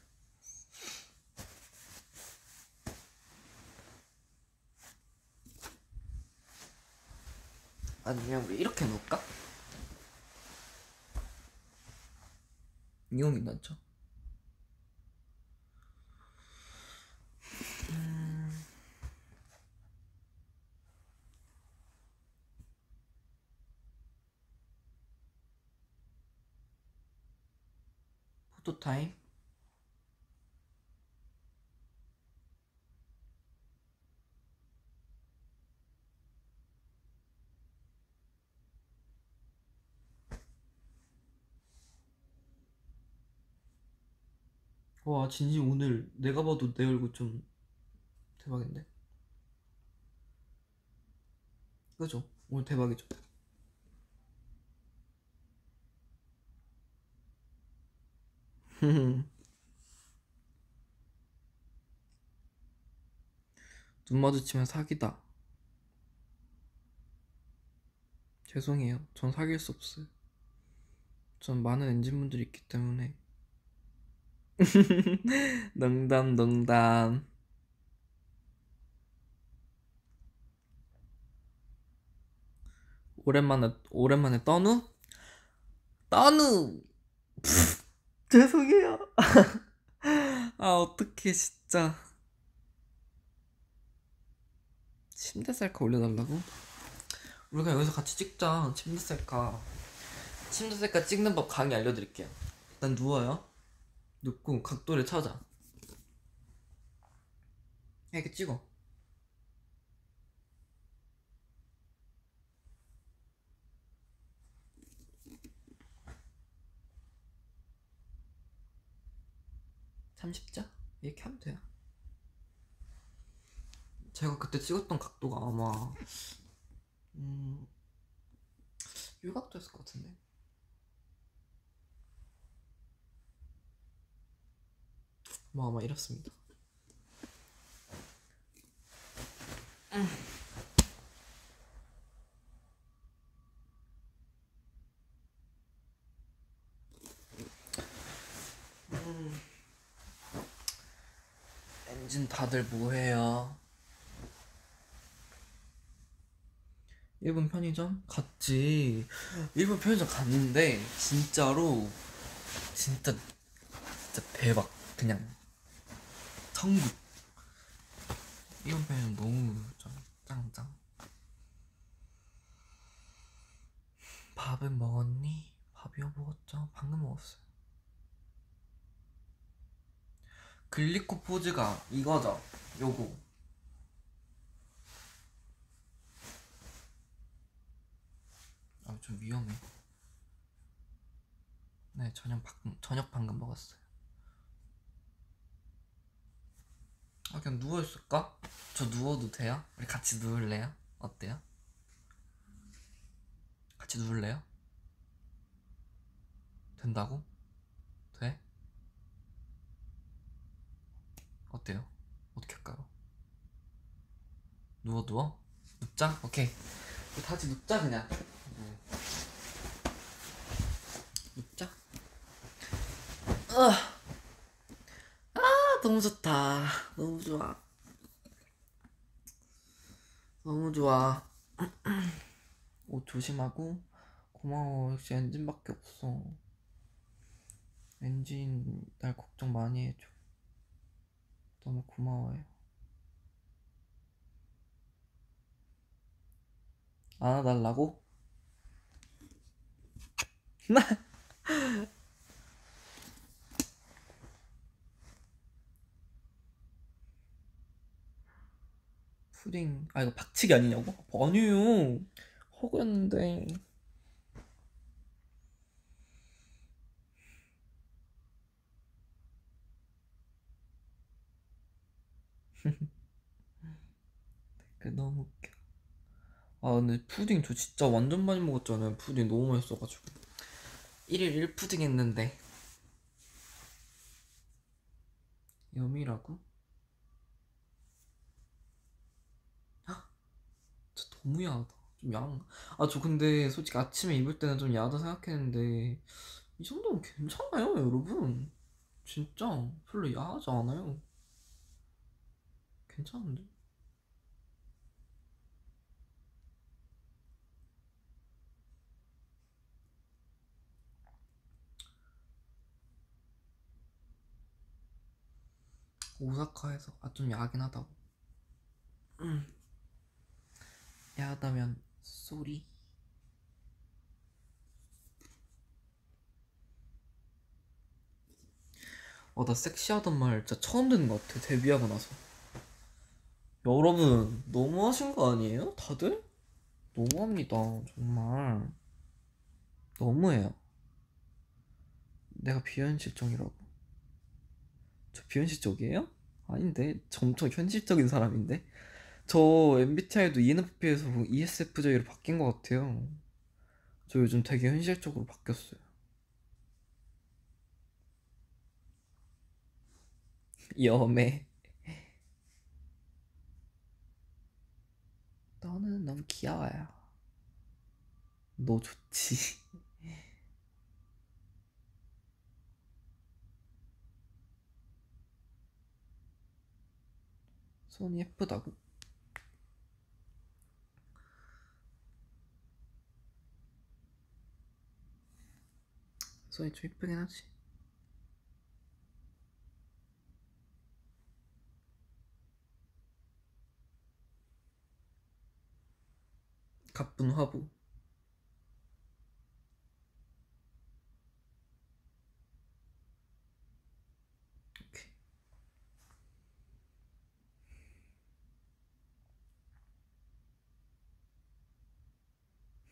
[8.05, 9.21] 아니면 우리 이렇게 놓을까?
[13.11, 13.77] 이건 괜찮죠?
[17.91, 18.51] 음.
[28.57, 29.13] 포토 타임?
[45.05, 47.43] 와 진심 오늘 내가 봐도 내 얼굴 좀
[48.47, 48.87] 대박인데?
[51.99, 52.23] 그죠?
[52.49, 53.07] 오늘 대박이죠?
[64.09, 65.21] 눈 마주치면 사기다.
[68.47, 69.05] 죄송해요.
[69.15, 70.07] 전 사귈 수 없어요.
[71.41, 73.17] 전 많은 엔진분들이 있기 때문에.
[75.75, 77.27] 농담, 농담.
[83.27, 84.89] 오랜만에, 오랜만에 떠누?
[86.09, 86.81] 떠누!
[88.31, 88.99] 죄송해요.
[90.59, 91.97] 아, 어떡해, 진짜.
[95.11, 96.41] 침대 셀카 올려달라고?
[97.51, 99.61] 우리 가 여기서 같이 찍자, 침대 셀카.
[100.51, 102.29] 침대 셀카 찍는 법 강의 알려드릴게요.
[102.75, 103.45] 일단 누워요.
[104.23, 105.41] 눕고 각도를 찾아.
[108.13, 108.65] 이렇게 찍어.
[120.33, 120.71] (30자)
[121.03, 121.59] 이렇게 하면 돼요
[124.13, 125.95] 제가 그때 찍었던 각도가 아마
[127.15, 127.67] 음...
[129.23, 130.17] 이 각도였을 것 같은데
[135.57, 136.31] 뭐 아마 이렇습니다.
[139.93, 140.07] 음.
[152.07, 153.57] 엔진 다들 뭐해요?
[157.21, 159.05] 일본 편의점 갔지.
[159.57, 161.91] 일본 편의점 갔는데 진짜로
[162.75, 164.71] 진짜 진짜 대박.
[164.97, 165.19] 그냥
[166.53, 166.81] 천국
[168.65, 169.93] 이번 편은 너무 좀
[170.27, 170.73] 짱짱
[174.37, 175.53] 밥은 먹었니?
[175.75, 177.46] 밥이요 먹었죠 방금 먹었어요
[180.77, 182.39] 글리코 포즈가 이거죠
[182.79, 183.11] 요거
[188.85, 189.55] 아 좀 위험해
[191.93, 193.79] 네 저녁 방금 저녁 방금 먹었어요
[197.33, 198.37] 아 그냥 누워있을까?
[198.75, 199.65] 저 누워도 돼요?
[199.79, 200.71] 우리 같이 누울래요?
[200.99, 201.41] 어때요?
[203.79, 204.43] 같이 누울래요?
[206.83, 207.25] 된다고?
[208.21, 208.39] 돼?
[211.67, 211.85] 어때요?
[212.37, 212.85] 어떻게 할까요?
[214.85, 215.37] 누워 누워?
[215.81, 216.21] 눕자?
[216.23, 218.09] 오케이 다 같이 눕자 그냥
[221.35, 221.69] 눕자
[223.51, 223.71] 으아
[225.35, 226.67] 아 너무 좋다.
[226.97, 227.61] 너무 좋아.
[230.43, 231.29] 너무 좋아.
[232.89, 233.83] 옷 조심하고
[234.33, 234.93] 고마워.
[234.93, 236.23] 역시 엔진밖에 없어.
[238.03, 240.16] 엔진 날 걱정 많이 해줘.
[241.67, 242.39] 너무 고마워요.
[247.19, 248.01] 안아달라고?
[259.31, 260.95] 푸딩 아 이거 박치기 아니냐고?
[261.27, 261.99] 아니에요
[262.63, 263.47] hug였는데
[272.63, 272.71] 그
[274.91, 275.51] 너무 웃겨
[276.61, 280.03] 아 근데 푸딩 저 진짜 완전 많이 먹었잖아요 푸딩 너무 맛있어가지고
[281.09, 282.37] 1일 1푸딩 했는데
[285.77, 286.41] 여미라고?
[290.95, 291.75] 진짜 너무 야하다.
[291.99, 292.41] 좀 야한.
[292.79, 296.01] 아, 저 근데 솔직히 아침에 입을 때는 좀 야하다 생각했는데
[296.59, 298.51] 이 정도면 괜찮아요, 여러분.
[299.05, 299.47] 진짜
[299.91, 301.01] 별로 야하지 않아요.
[302.89, 303.45] 괜찮은데?
[316.19, 317.87] 오사카에서 아 좀 야하긴 하다고.
[319.21, 319.47] 음.
[321.19, 322.65] 야하다면 쏘리.
[329.37, 331.41] 어, 나 섹시하단 말 진짜 처음 듣는 것 같아.
[331.41, 332.09] 데뷔하고 나서.
[333.67, 335.75] 여러분, 너무 하신 거 아니에요?
[335.75, 336.23] 다들?
[336.95, 337.57] 너무합니다.
[337.95, 338.69] 정말.
[339.99, 340.55] 너무해요.
[342.35, 343.53] 내가 비현실적이라고.
[345.17, 346.09] 저 비현실적이에요?
[346.47, 347.01] 아닌데.
[347.09, 348.67] 저 엄청 현실적인 사람인데.
[349.27, 353.09] 저 MBTI도 ENFP에서 ESFJ로 바뀐 것 같아요.
[354.09, 355.81] 저 요즘 되게 현실적으로 바뀌었어요.
[360.83, 361.47] 여매.
[365.63, 366.89] 너는 너무 귀여워요.
[368.57, 369.66] 너 좋지.
[377.97, 378.75] 손이 예쁘다고?
[386.51, 387.45] 손이 좀 예쁘긴 하지.
[396.93, 397.69] 가쁜 화보.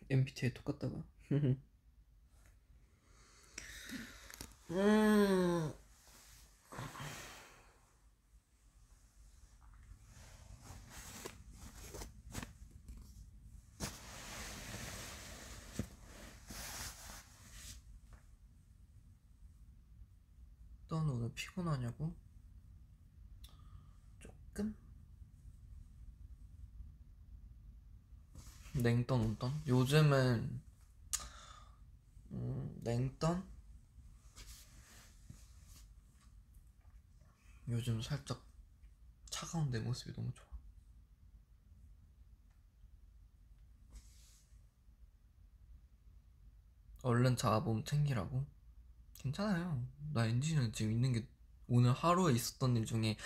[0.09, 0.95] MBTI 똑같다가.
[1.31, 1.61] 음.
[20.87, 22.13] 넌 오늘 피곤하냐고?
[24.19, 24.75] 조금?
[28.85, 29.63] 냉던 온던?
[29.65, 30.61] 요즘은
[32.31, 33.43] 음, 냉던?
[37.69, 38.41] 요즘 살짝
[39.29, 40.45] 차가운 내 모습이 너무 좋아.
[47.03, 48.45] 얼른 자아봄 챙기라고?
[49.19, 49.81] 괜찮아요.
[50.13, 51.25] 나 엔진은 지금 있는 게
[51.67, 53.17] 오늘 하루에 있었던 일 중에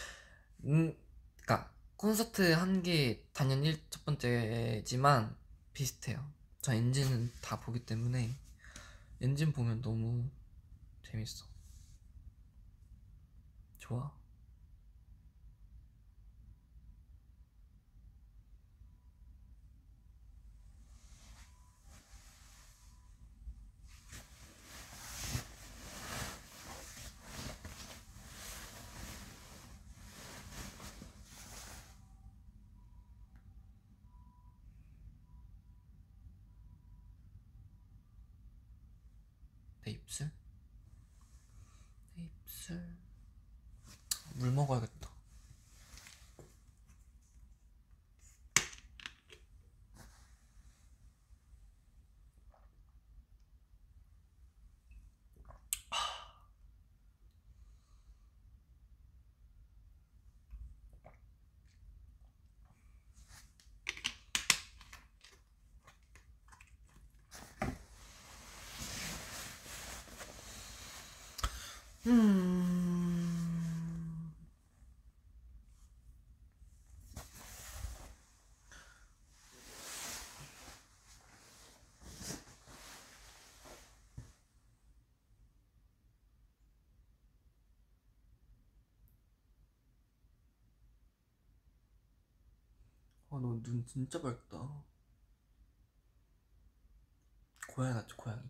[0.65, 0.95] 음,
[1.37, 5.35] 그니까 콘서트 한 게 단연 1, 첫 번째지만
[5.79, 6.29] 비슷해요.
[6.59, 8.35] 저 엔진은 다 보기 때문에
[9.21, 10.29] 엔진 보면 너무
[11.09, 11.45] 재밌어.
[13.77, 14.11] 좋아.
[39.89, 40.29] 내 입술?
[42.15, 42.99] 내 입술.
[72.07, 73.29] 음...
[93.31, 94.83] 아, 너 눈 진짜 밝다.
[97.69, 98.41] 고양이 같지, 고양이.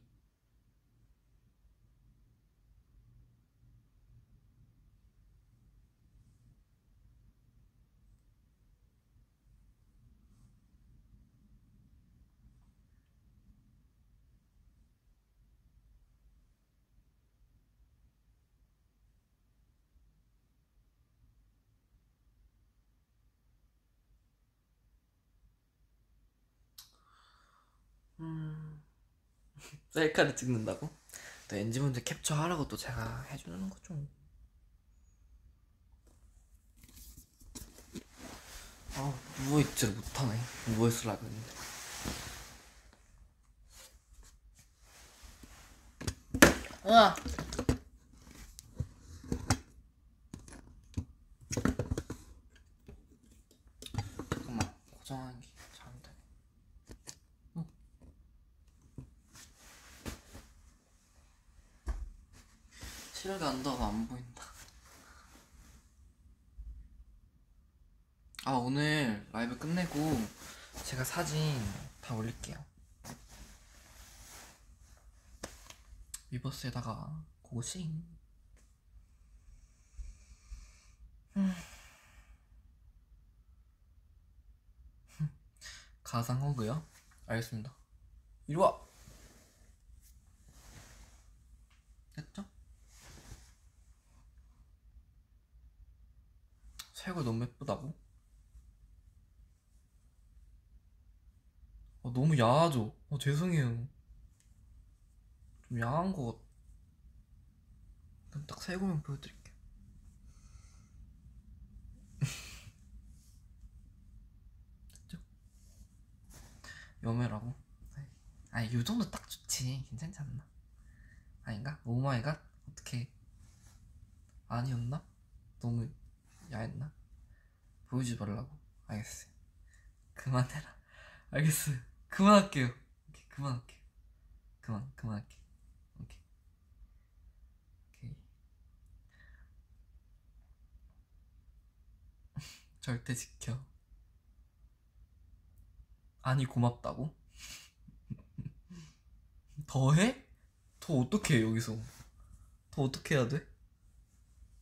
[29.91, 30.89] 셀카를 찍는다고?
[31.47, 33.95] 또 엔지 분들 캡처하라고 또 제가 해주는 거죠.
[38.95, 39.13] 아,
[39.45, 40.37] 누워있지를 못하네.
[40.75, 41.51] 누워있으려고 했는데.
[46.85, 47.15] 으아!
[54.29, 54.59] 잠깐만,
[54.91, 57.65] 고정하는 게 잘 안 되네.
[63.13, 64.43] 시력이 안 닿아서 안 보인다.
[68.45, 70.19] 아, 오늘 라이브 끝내고
[70.85, 71.59] 제가 사진
[72.01, 72.63] 다 올릴게요.
[76.29, 78.05] 위버스에다가 고싱.
[81.35, 81.53] 음.
[86.03, 86.87] 가상 허그요?
[87.25, 87.75] 알겠습니다.
[88.45, 88.79] 이리 와!
[92.13, 92.45] 됐죠?
[96.93, 98.08] 색을 너무 예쁘다고?
[102.09, 102.93] 어, 너무 야하죠?
[103.09, 103.87] 어, 죄송해요.
[105.67, 106.41] 좀 야한 거 같...
[108.31, 109.55] 그럼 딱 쇄골만 보여드릴게요.
[115.07, 115.19] 됐죠?
[117.03, 117.53] 여미라고?
[118.51, 119.85] 아니, 요 정도 딱 좋지.
[119.89, 120.43] 괜찮지 않나?
[121.43, 121.79] 아닌가?
[121.85, 122.41] Oh my god?
[122.71, 123.07] 어떻게
[124.47, 125.03] 아니었나?
[125.59, 125.87] 너무
[126.51, 126.91] 야했나?
[127.87, 128.49] 보여주지 말라고?
[128.87, 129.31] 알겠어요.
[130.15, 130.75] 그만해라.
[131.29, 131.88] 알겠어요.
[132.09, 132.65] 그만할게요.
[133.09, 133.79] 오케이, 그만할게요.
[134.61, 135.35] 그만, 그만할게.
[136.01, 136.17] 오케이.
[137.87, 138.15] 오케이.
[142.81, 143.57] 절대 지켜.
[146.21, 147.13] 아니, 고맙다고?
[149.67, 150.25] 더 해?
[150.79, 151.77] 더 어떻게 해, 여기서?
[152.71, 153.45] 더 어떻게 해야 돼?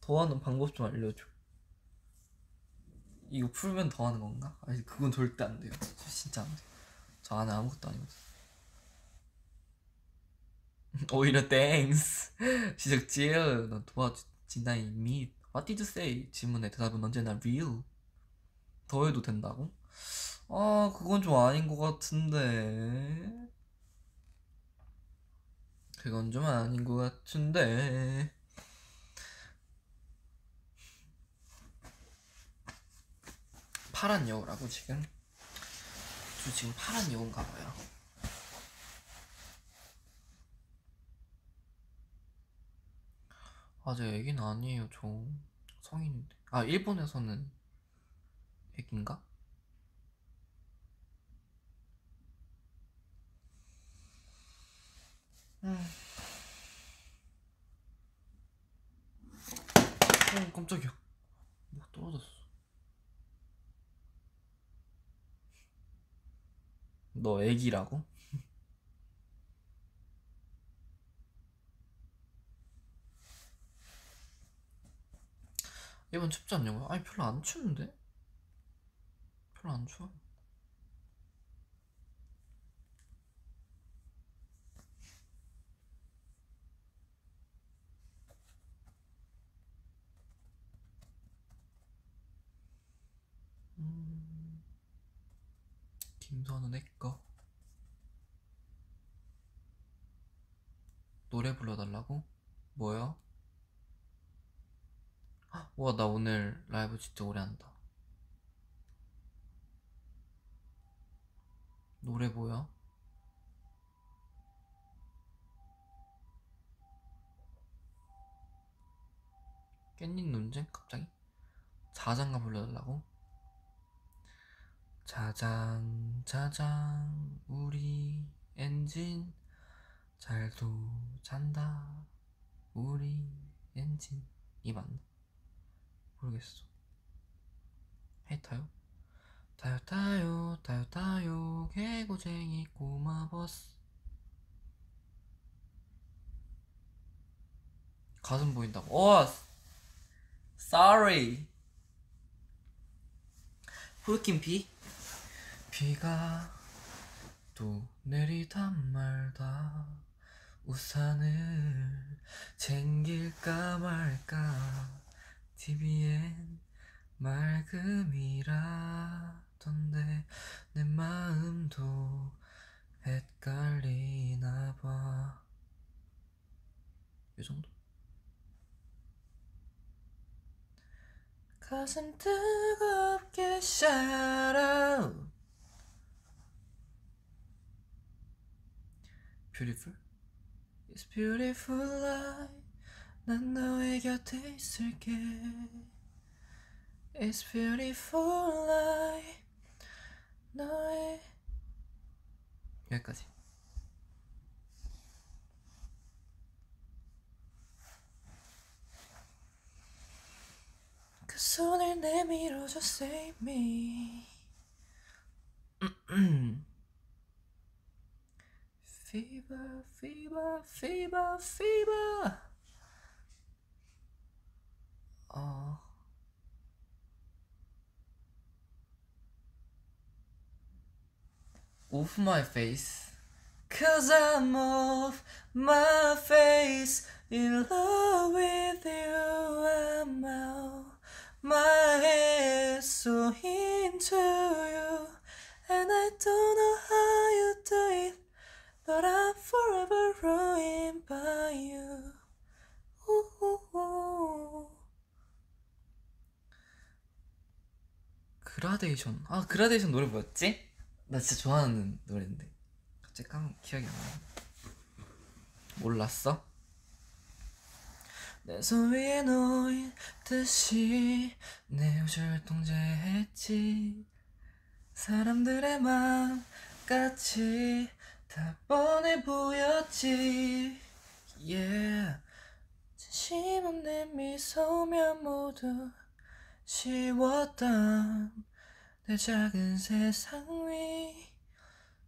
[0.02, 1.26] 더 하는 방법 좀 알려줘.
[3.30, 4.56] 이거 풀면 더 하는 건가?
[4.62, 5.72] 아니 그건 절대 안 돼요.
[5.80, 6.77] 저 진짜 안 돼요.
[7.28, 8.16] 저 안에 아무것도 아니거든.
[11.12, 12.32] 오히려 땡스.
[12.78, 13.68] 시작지요.
[13.68, 15.34] 넌 도와주진다 이미.
[15.54, 16.32] What did you say?
[16.32, 17.84] 질문에 대답은 언제나 real.
[18.88, 19.70] 더 해도 된다고?
[20.48, 23.50] 아 그건 좀 아닌 것 같은데.
[25.98, 28.32] 그건 좀 아닌 것 같은데.
[33.92, 35.04] 파란 여우라고 지금?
[36.48, 37.74] 저 지금 파란 여우인가 봐요.
[43.84, 44.88] 아, 제 애기는 아니에요.
[44.94, 45.26] 저
[45.82, 46.36] 성인인데.
[46.52, 47.52] 아, 일본에서는
[48.80, 49.22] 애기인가?
[55.66, 55.86] 음.
[60.38, 60.98] 어, 깜짝이야.
[61.72, 62.38] 뭐 떨어졌어.
[67.28, 68.02] 너 애기라고?
[76.14, 76.88] 이번 춥지 않냐고요?
[76.88, 77.94] 아니 별로 안 추운데?
[79.54, 80.20] 별로 안 추워 음,
[96.38, 97.20] 김선우 내꺼
[101.32, 102.24] 노래 불러달라고?
[102.76, 103.16] 뭐야?
[105.78, 107.72] 와, 나 오늘 라이브 진짜 오래 한다.
[112.02, 112.70] 노래 뭐야?
[120.00, 120.68] 깻잎 논쟁?
[120.72, 121.08] 갑자기?
[121.94, 123.17] 자장가 불러달라고?
[125.08, 128.22] 자장 자장 우리
[128.58, 129.32] 엔진.
[130.20, 130.68] 잘도
[131.24, 132.06] 잔다
[132.74, 133.26] 우리
[133.74, 134.22] 엔진.
[134.64, 135.00] 이 맞나?
[136.20, 136.66] 모르겠어.
[138.30, 138.68] 해 타요?
[139.56, 141.70] 타요 타요 타요 타요.
[141.74, 143.78] 개고쟁이 꼬마 버스.
[148.22, 149.10] 가슴 보인다고?
[149.10, 149.26] 어
[150.60, 151.48] sorry.
[154.02, 154.68] 푸르킨 비
[155.78, 156.52] 비가
[157.54, 159.86] 또 내리다 말다
[160.66, 162.18] 우산을
[162.56, 164.90] 챙길까 말까
[165.56, 166.60] TV엔
[167.18, 168.56] 맑음이라던데
[170.74, 172.32] 내 마음도
[173.06, 175.44] 헷갈리나 봐.
[177.38, 177.70] 이 정도?
[181.60, 185.27] 가슴 뜨겁게 shout out
[189.57, 189.95] Beautiful
[190.91, 192.63] It's beautiful life
[193.25, 195.13] 난 너의 곁에 있을게
[197.15, 199.43] It's beautiful life
[200.53, 201.21] 너의
[202.91, 203.25] 여기까지
[211.27, 214.27] 그 손을 내밀어줘 save me
[219.18, 222.38] fever fever fever fever.
[225.34, 225.80] Oh.
[231.90, 233.12] 어 off my face.
[233.70, 237.08] Cause I'm off my face.
[237.32, 239.18] In love with you
[239.78, 240.86] I'm out
[241.42, 244.16] my head so into
[244.76, 244.94] you.
[245.76, 248.27] And I don't know how you do it
[248.88, 252.14] But I'm forever ruined by you
[253.06, 254.70] 우우우.
[258.46, 260.66] 그라데이션 아 그라데이션 노래 뭐였지?
[261.08, 262.50] 나 진짜 좋아하는 노래인데
[263.02, 264.00] 갑자기 까먹 기억이 안 나.
[265.76, 266.46] 몰랐어?
[268.44, 269.92] 내 손 위에 놓인
[270.24, 271.36] 듯이
[271.68, 274.06] 내 옷을 통제했지
[274.94, 276.44] 사람들의 마음
[276.86, 277.90] 같이
[278.38, 280.80] 다 뻔해 보였지.
[281.40, 282.22] Yeah.
[282.96, 285.90] 진심은 내 미소면 모두
[286.66, 288.46] 지웠던
[289.08, 291.32] 내 작은 세상 위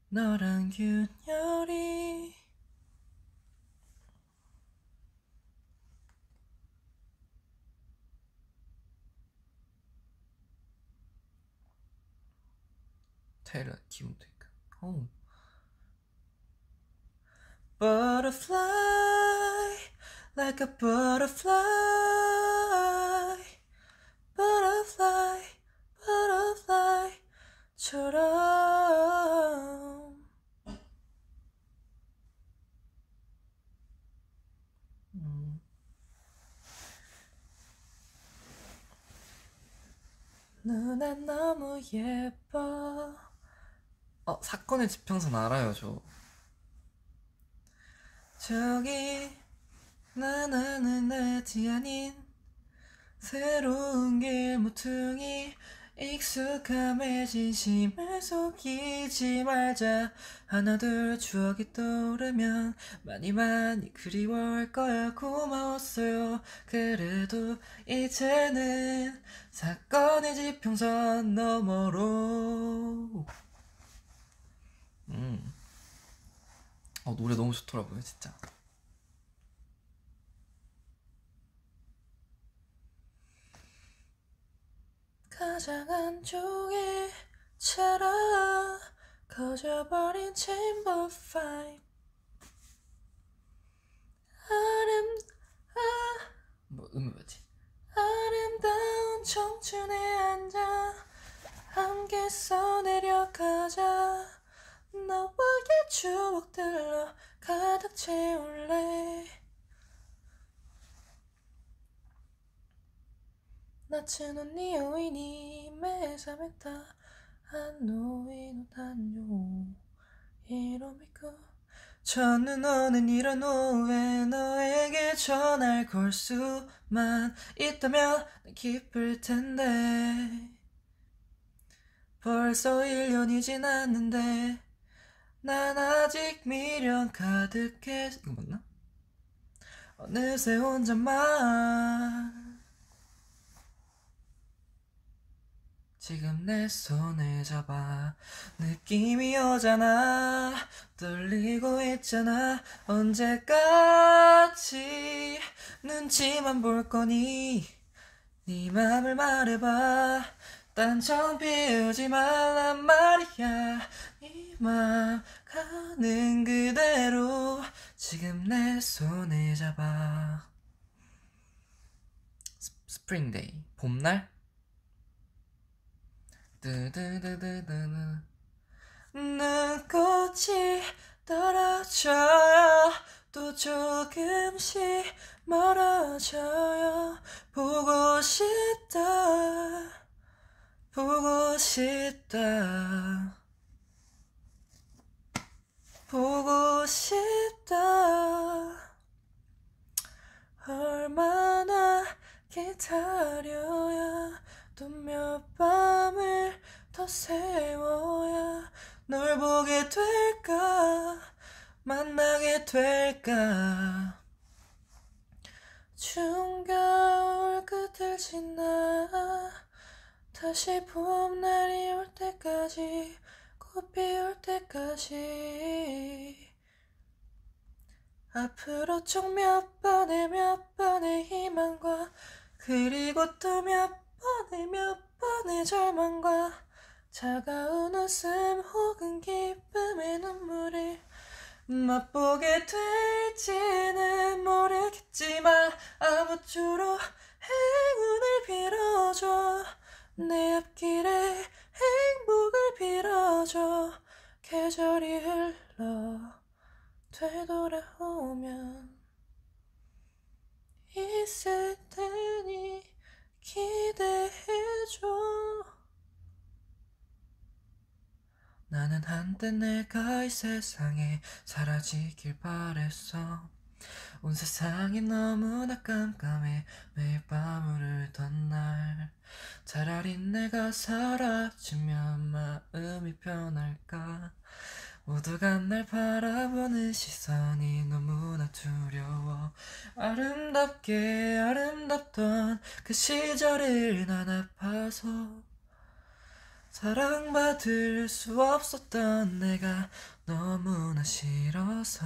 [0.09, 2.35] 너란 균열이
[13.45, 14.47] 테일러 김태크
[14.81, 15.18] 오
[17.79, 18.57] Butterfly
[20.35, 21.53] like a butterfly
[24.35, 25.39] butterfly
[27.77, 28.19] butterfly처럼
[35.15, 35.61] 음.
[40.63, 43.15] 눈엔 너무 예뻐
[44.25, 46.01] 어 사건의 지평선 알아요 저
[48.39, 49.29] 저기
[50.13, 52.13] 나나는 나지 아닌
[53.19, 55.53] 새로운 길 모퉁이
[55.99, 60.13] 익숙함에 진심을 속이지 말자.
[60.45, 65.13] 하나 둘 추억이 떠오르면 많이 많이 그리워할 거야.
[65.13, 66.39] 고마웠어요.
[66.65, 69.21] 그래도 이제는
[69.51, 73.25] 사건의 지평선 너머로.
[75.09, 75.58] 음.
[77.05, 78.33] 어, 노래 너무 좋더라고요 진짜.
[85.29, 87.09] 가장 안쪽에
[87.57, 88.07] 차라
[89.27, 91.81] 커져버린 chamber five
[94.49, 95.17] 아름
[95.75, 95.79] 아,
[96.67, 97.39] 뭐 음이 뭐지?
[97.95, 100.93] 아름다운 청춘에 앉아
[101.69, 103.79] 함께 써내려가자
[104.93, 107.07] 너와의 추억들로
[107.39, 109.25] 가득 채울래?
[113.87, 116.69] 낮은 언니 오이니 매사메타
[117.51, 119.65] 안노이노 단요.
[120.45, 121.33] 이로미고
[122.03, 128.25] 저는 너는 이런 오후에 너에게 전할 걸 수만 있다면
[128.55, 129.63] 기쁠 텐데.
[132.21, 134.68] 벌써 1년이 지났는데
[135.41, 138.11] 난 아직 미련 가득해.
[138.17, 138.61] 이거 맞나?
[139.97, 142.49] 어느새 혼자만.
[145.97, 148.15] 지금 내 손을 잡아.
[148.57, 150.55] 느낌이 오잖아.
[150.97, 152.61] 떨리고 있잖아.
[152.87, 154.09] 언제까지
[155.83, 157.65] 눈치만 볼 거니?
[158.45, 160.25] 네 맘을 말해봐
[160.79, 163.81] 딴청 피우지 말란 말이야.
[164.21, 167.61] 네맘 가는 그대로
[167.97, 170.41] 지금 내 손을 잡아.
[172.59, 173.53] 스- Spring Day.
[173.75, 174.29] 봄날?
[176.61, 178.21] 뜨드드드드드
[179.15, 180.81] 눈꽃이
[181.25, 182.93] 떨어져요.
[183.33, 184.79] 또 조금씩
[185.43, 187.17] 멀어져요.
[187.51, 189.98] 보고 싶다
[190.99, 193.37] 보고 싶다.
[196.09, 197.73] 보고 싶다.
[200.67, 202.03] 얼마나
[202.49, 204.41] 기다려야
[204.75, 208.69] 또 몇 밤을 더 세워야
[209.05, 211.17] 널 보게 될까?
[211.83, 214.19] 만나게 될까?
[215.95, 219.68] 추운 겨울 끝을 지나
[220.39, 223.17] 다시 봄날이 올 때까지
[223.57, 225.17] 꽃 피울 때까지.
[228.33, 232.09] 앞으로 총 몇 번의 몇 번의 희망과
[232.57, 233.91] 그리고 또 몇
[234.49, 236.53] 번의 몇 번의 절망과
[237.11, 241.01] 차가운 웃음 혹은 기쁨의 눈물을
[241.65, 246.97] 맛보게 될지는 모르겠지만 아무쪼록
[247.43, 249.78] 행운을 빌어줘
[250.27, 253.93] 내 앞길에 행복을 빌어줘.
[254.41, 256.19] 계절이 흘러
[257.11, 258.99] 되돌아오면
[260.93, 262.83] 있을 테니
[263.39, 265.07] 기대해줘.
[268.67, 273.49] 나는 한때 내가 이 세상에 사라지길 바랬어
[274.21, 279.09] 온 세상이 너무나 깜깜해 매일 밤을 울던 날.
[279.63, 284.31] 차라리 내가 사라지면 마음이 편할까?
[285.05, 289.51] 모두가 날 바라보는 시선이 너무나 두려워.
[289.95, 295.07] 아름답게 아름답던 그 시절을 난 아파서
[296.71, 299.89] 사랑받을 수 없었던 내가
[300.25, 302.05] 너무나 싫어서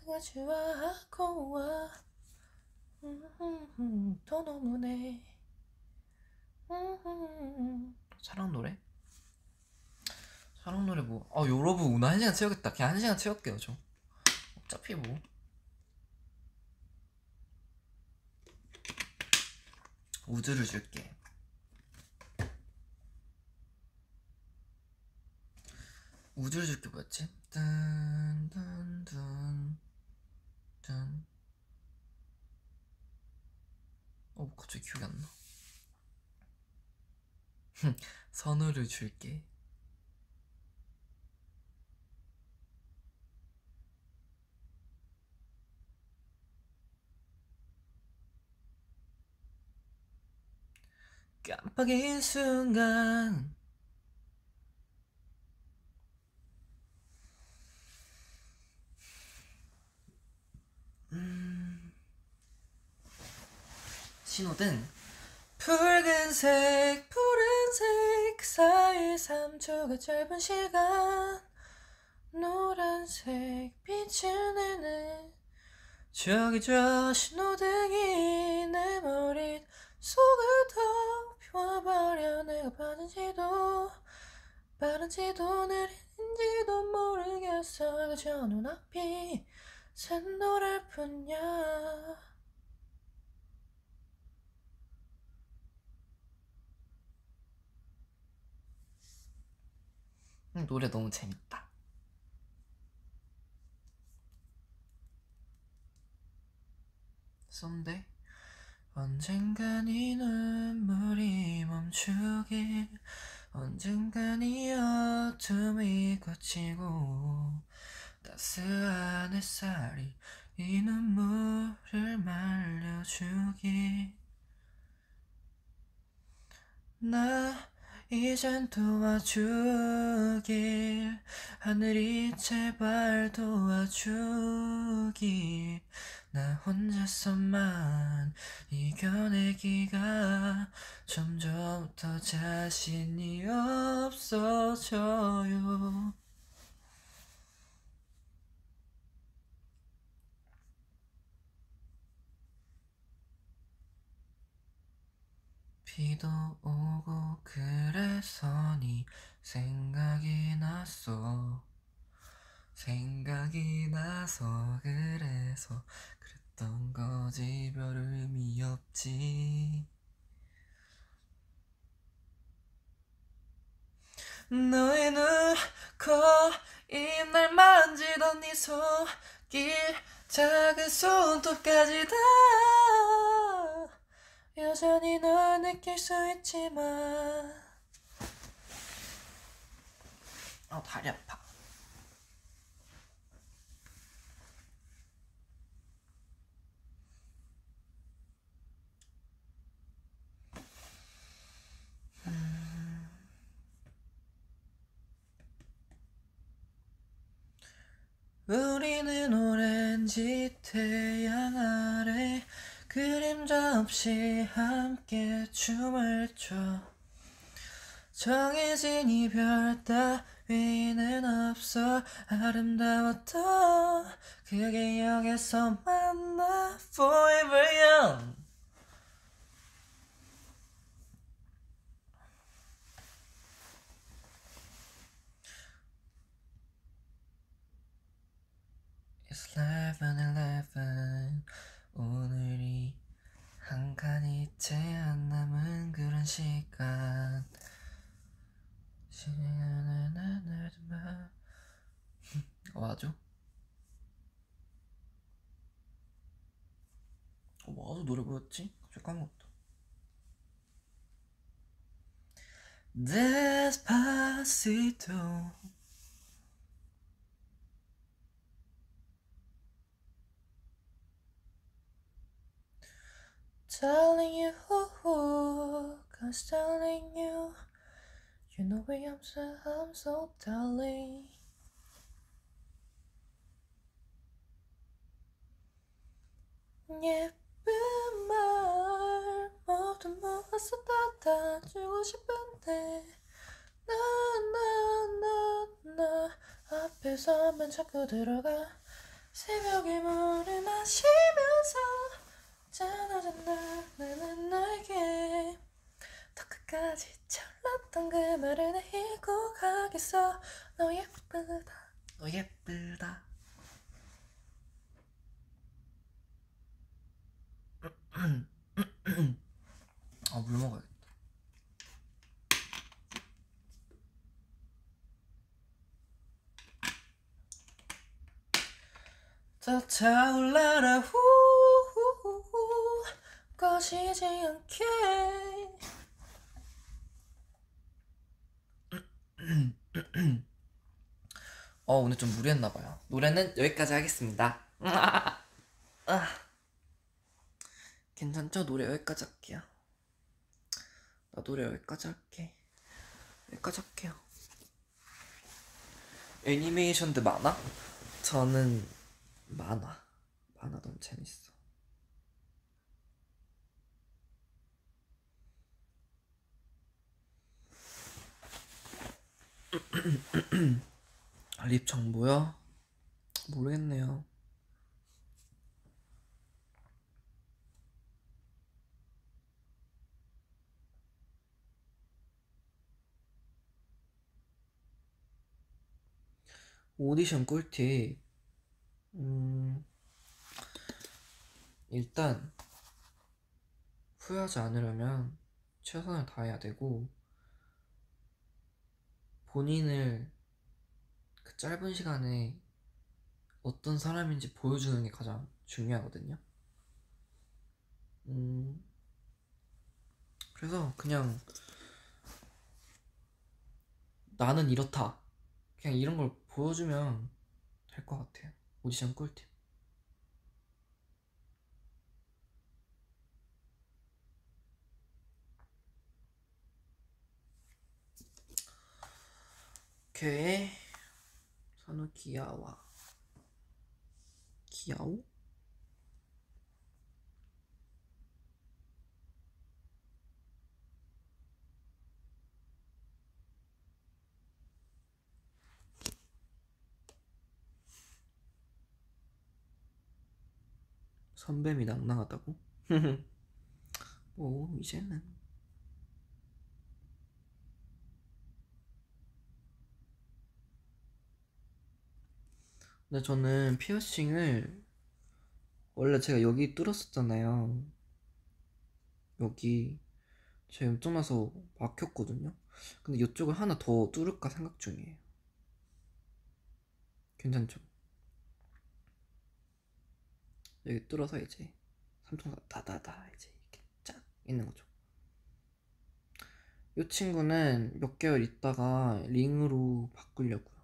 [0.07, 1.91] 나가 좋아하고와
[3.01, 3.09] 또
[3.79, 5.25] 음, 너무네
[6.71, 7.97] 음.
[8.23, 8.77] 사랑 노래?
[10.63, 11.27] 사랑 노래 뭐?
[11.35, 12.73] 아 여러분 오늘 한 시간 채우겠다.
[12.75, 13.79] 그냥 한 시간 채울게요 좀.
[14.65, 15.19] 어차피 뭐.
[20.31, 21.13] 우주를 줄게.
[26.37, 27.29] 우주를 줄게 뭐였지?
[27.51, 29.05] 딴딴딴
[30.83, 31.27] 딴.
[34.37, 35.29] 어 갑자기 기억이 안 나.
[38.31, 39.43] 선우를 줄게.
[51.51, 53.53] 깜빡인 순간.
[61.13, 61.93] 음...
[64.25, 64.89] 신호등.
[65.59, 71.43] 붉은색 푸른색 그 사이 3초가 짧은 시간.
[72.31, 75.33] 노란색 빛을 내는
[76.13, 79.67] 저기 저 신호등이 내 머릿
[79.99, 82.43] 속을 더 비워버려.
[82.45, 83.91] 내가 빠른지도
[84.79, 88.09] 빠른지도 느린지도 모르겠어.
[88.09, 89.45] 그저 눈앞이
[89.95, 92.17] 샛노랄 뿐이야.
[100.57, 101.69] 음, 노래 너무 재밌다.
[107.51, 108.05] 썸데
[109.01, 112.87] 언젠간 이 눈물이 멈추길
[113.51, 117.55] 언젠간 이 어둠이 거치고
[118.23, 120.13] 따스한 햇살이
[120.59, 124.13] 이 눈물을 말려주길
[126.99, 127.70] 나
[128.13, 129.47] 이젠 도와주길.
[131.61, 134.61] 하늘이 제발 도와주길.
[136.33, 138.35] 나 혼자서만
[138.71, 139.99] 이겨내기가
[141.07, 143.45] 점점 더 자신이
[144.07, 145.01] 없어져요
[156.01, 156.27] 비도
[156.63, 158.47] 오고 그래서
[158.81, 159.05] 네
[159.43, 161.63] 생각이 났어
[162.73, 165.85] 생각이 나서 그래서
[166.19, 167.71] 그랬던 거지.
[167.75, 169.85] 별 의미 없지.
[174.49, 175.55] 너의 눈,
[175.99, 176.15] 코,
[176.89, 179.75] 입 날 만지던 네 손길
[180.29, 182.15] 작은 손톱까지 다
[184.57, 187.53] 여전히 널 느낄 수 있지만.
[190.69, 191.39] 아 다리 아파.
[208.47, 211.57] 우리는 오렌지 태양
[212.91, 216.57] 그림자 없이 함께 춤을 춰.
[218.11, 222.03] 정해진 이별 따위는 없어.
[222.27, 224.07] 아름다웠던
[224.45, 226.77] 그 기억에서 만나.
[226.93, 228.35] Forever young.
[239.31, 241.70] It's 11:11
[242.01, 242.95] 오늘이
[243.59, 247.45] 한 칸이 채 안 남은 그런 시간
[249.11, 251.31] 시간은 하늘만
[252.75, 253.15] 어?
[257.67, 258.73] 어, 맞아 노래 뭐였지?
[258.81, 259.47] 갑자기 까먹었다
[264.41, 265.53] Despacito
[273.71, 274.53] Telling you,
[275.03, 277.55] cause telling you,
[278.59, 281.29] you know where I'm so, I'm so darling.
[287.03, 287.73] 예쁜
[288.29, 290.77] 말 모두 모아서
[291.21, 293.05] 닫아주고 싶은데
[293.87, 293.95] 나
[294.53, 294.57] 나
[295.21, 296.31] 나 나
[296.71, 298.51] 앞에서만 자꾸 들어가
[299.33, 301.79] 새벽에 물을 마시면서
[302.79, 305.59] 나는 너에게
[306.35, 310.41] 더 끝까지 잘랐던 그 말을 내 잊고 가겠어.
[310.77, 311.65] 너 예쁘다.
[312.19, 313.23] 너 예쁘다.
[320.33, 320.91] 아 물 먹어야겠다.
[329.61, 331.01] 더 타올라라.
[331.01, 331.50] 후후후후
[333.61, 334.85] 꺼지지 않게.
[341.85, 343.01] 어 오늘 좀 무리했나봐요.
[343.09, 344.65] 노래는 여기까지 하겠습니다.
[346.07, 346.29] 아.
[348.15, 348.65] 괜찮죠?
[348.65, 349.61] 노래 여기까지 할게요.
[351.33, 352.55] 나 노래 여기까지 할게.
[353.53, 354.15] 여기까지 할게요.
[356.45, 357.55] 애니메이션도 많아?
[358.23, 358.89] 저는
[359.49, 360.03] 만화
[360.59, 361.50] 만화 너무 재밌어
[371.69, 372.55] 립 정보요?
[373.51, 374.25] 모르겠네요.
[386.99, 388.19] 오디션 꿀팁.
[389.15, 389.85] 음,
[391.91, 392.53] 일단,
[394.19, 395.37] 후회하지 않으려면
[395.83, 397.09] 최선을 다해야 되고,
[399.53, 400.31] 본인을
[401.43, 402.59] 그 짧은 시간에
[403.63, 406.39] 어떤 사람인지 보여주는 게 가장 중요하거든요.
[408.29, 408.83] 음,
[410.55, 411.39] 그래서 그냥
[414.39, 415.19] 나는 이렇다.
[415.81, 417.29] 그냥 이런 걸 보여주면
[417.89, 418.53] 될 것 같아요.
[418.83, 419.50] 오디션 꿀팁.
[430.21, 430.69] 오케이.
[431.87, 432.77] 선우 귀여워.
[434.67, 435.25] 귀여워?
[451.35, 452.59] 선뱀이 낭낭하다고?
[454.37, 455.40] 뭐 이제는
[463.11, 464.83] 근데 저는 피어싱을
[465.95, 467.85] 원래 제가 여기 뚫었었잖아요
[469.41, 470.01] 여기
[470.71, 472.55] 제 염증 나서 막혔거든요
[473.03, 475.17] 근데 이쪽을 하나 더 뚫을까 생각 중이에요
[477.37, 477.81] 괜찮죠?
[480.87, 481.73] 여기 뚫어서 이제
[482.25, 484.85] 삼총사 다다다 이제 이렇게 쫙 있는 거죠.
[486.97, 490.80] 이 친구는 몇 개월 있다가 링으로 바꾸려고요.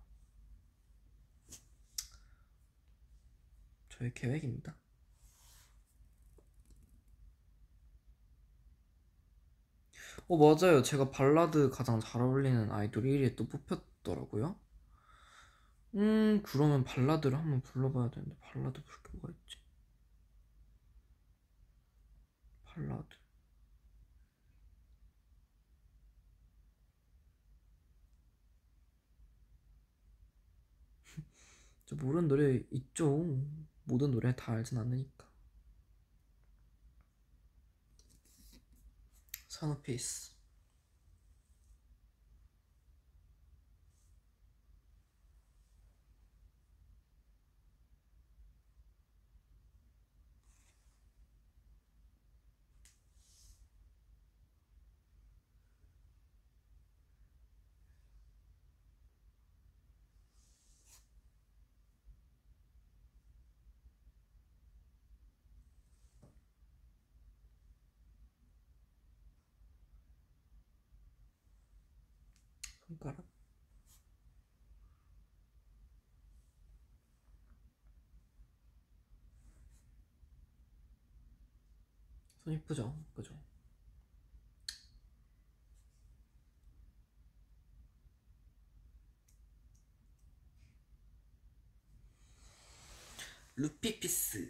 [3.99, 4.77] 저의 계획입니다.
[10.29, 10.83] 어, 맞아요.
[10.83, 14.57] 제가 발라드 가장 잘 어울리는 아이돌 1위에 또 뽑혔더라고요.
[15.97, 19.57] 음, 그러면 발라드를 한번 불러봐야 되는데, 발라드 부를 게 뭐가 있지?
[22.65, 23.17] 발라드.
[31.87, 33.25] 저 모르는 노래 있죠.
[33.87, 35.27] 모든 노래 다 알진 않으니까.
[39.49, 40.37] 선우피스.
[72.89, 73.25] 손가락.
[82.47, 82.95] 손 이쁘죠?
[83.17, 83.35] 그죠?
[93.57, 94.49] 루피피스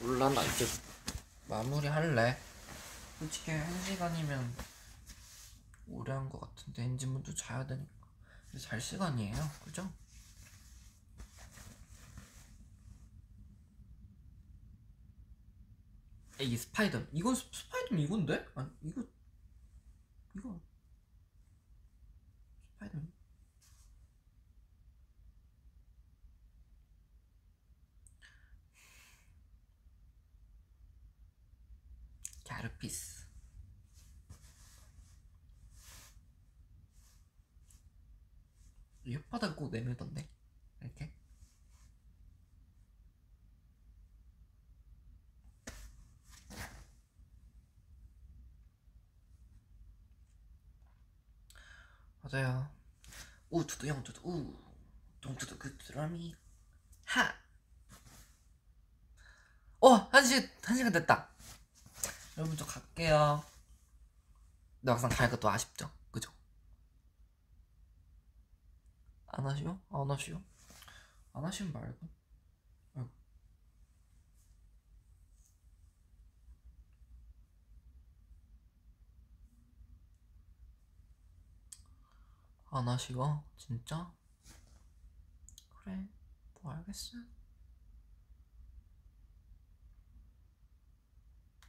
[0.00, 0.66] 몰라 나 이제
[1.48, 2.36] 마무리 할래
[3.18, 4.54] 솔직히 한 시간이면
[5.88, 7.99] 오래 한 것 같은데 엔진분도 자야 되니까
[8.58, 9.36] 잘 시간이에요.
[9.64, 9.90] 그죠?
[16.40, 17.02] 이 spider.
[17.12, 18.44] 이건 스- 스파이더맨 이건데?
[18.56, 19.02] 아니 이거
[20.36, 20.60] 이거.
[22.78, 23.12] 스파이더맨
[32.44, 33.19] 갸르피스
[39.10, 40.28] 혓바닥 꼭 내밀던데?
[40.80, 41.12] 이렇게?
[52.22, 52.70] 맞아요.
[53.50, 54.56] 우투두 영투두 우.
[55.20, 56.34] 동투두 그드라미
[57.06, 57.34] 하!
[59.80, 59.94] 어!
[59.94, 61.28] 한 시, 한 시간 됐다.
[62.38, 63.44] 여러분 저 갈게요.
[64.80, 65.90] 근데 막상 가니까 또 아쉽죠
[69.32, 69.78] 안 하시오?
[69.90, 70.40] 안 하시오?
[71.32, 72.20] 안 하시면 말고.
[82.72, 83.42] 안 하시오?
[83.56, 84.12] 진짜?
[85.68, 86.06] 그래,
[86.60, 87.16] 뭐 알겠어.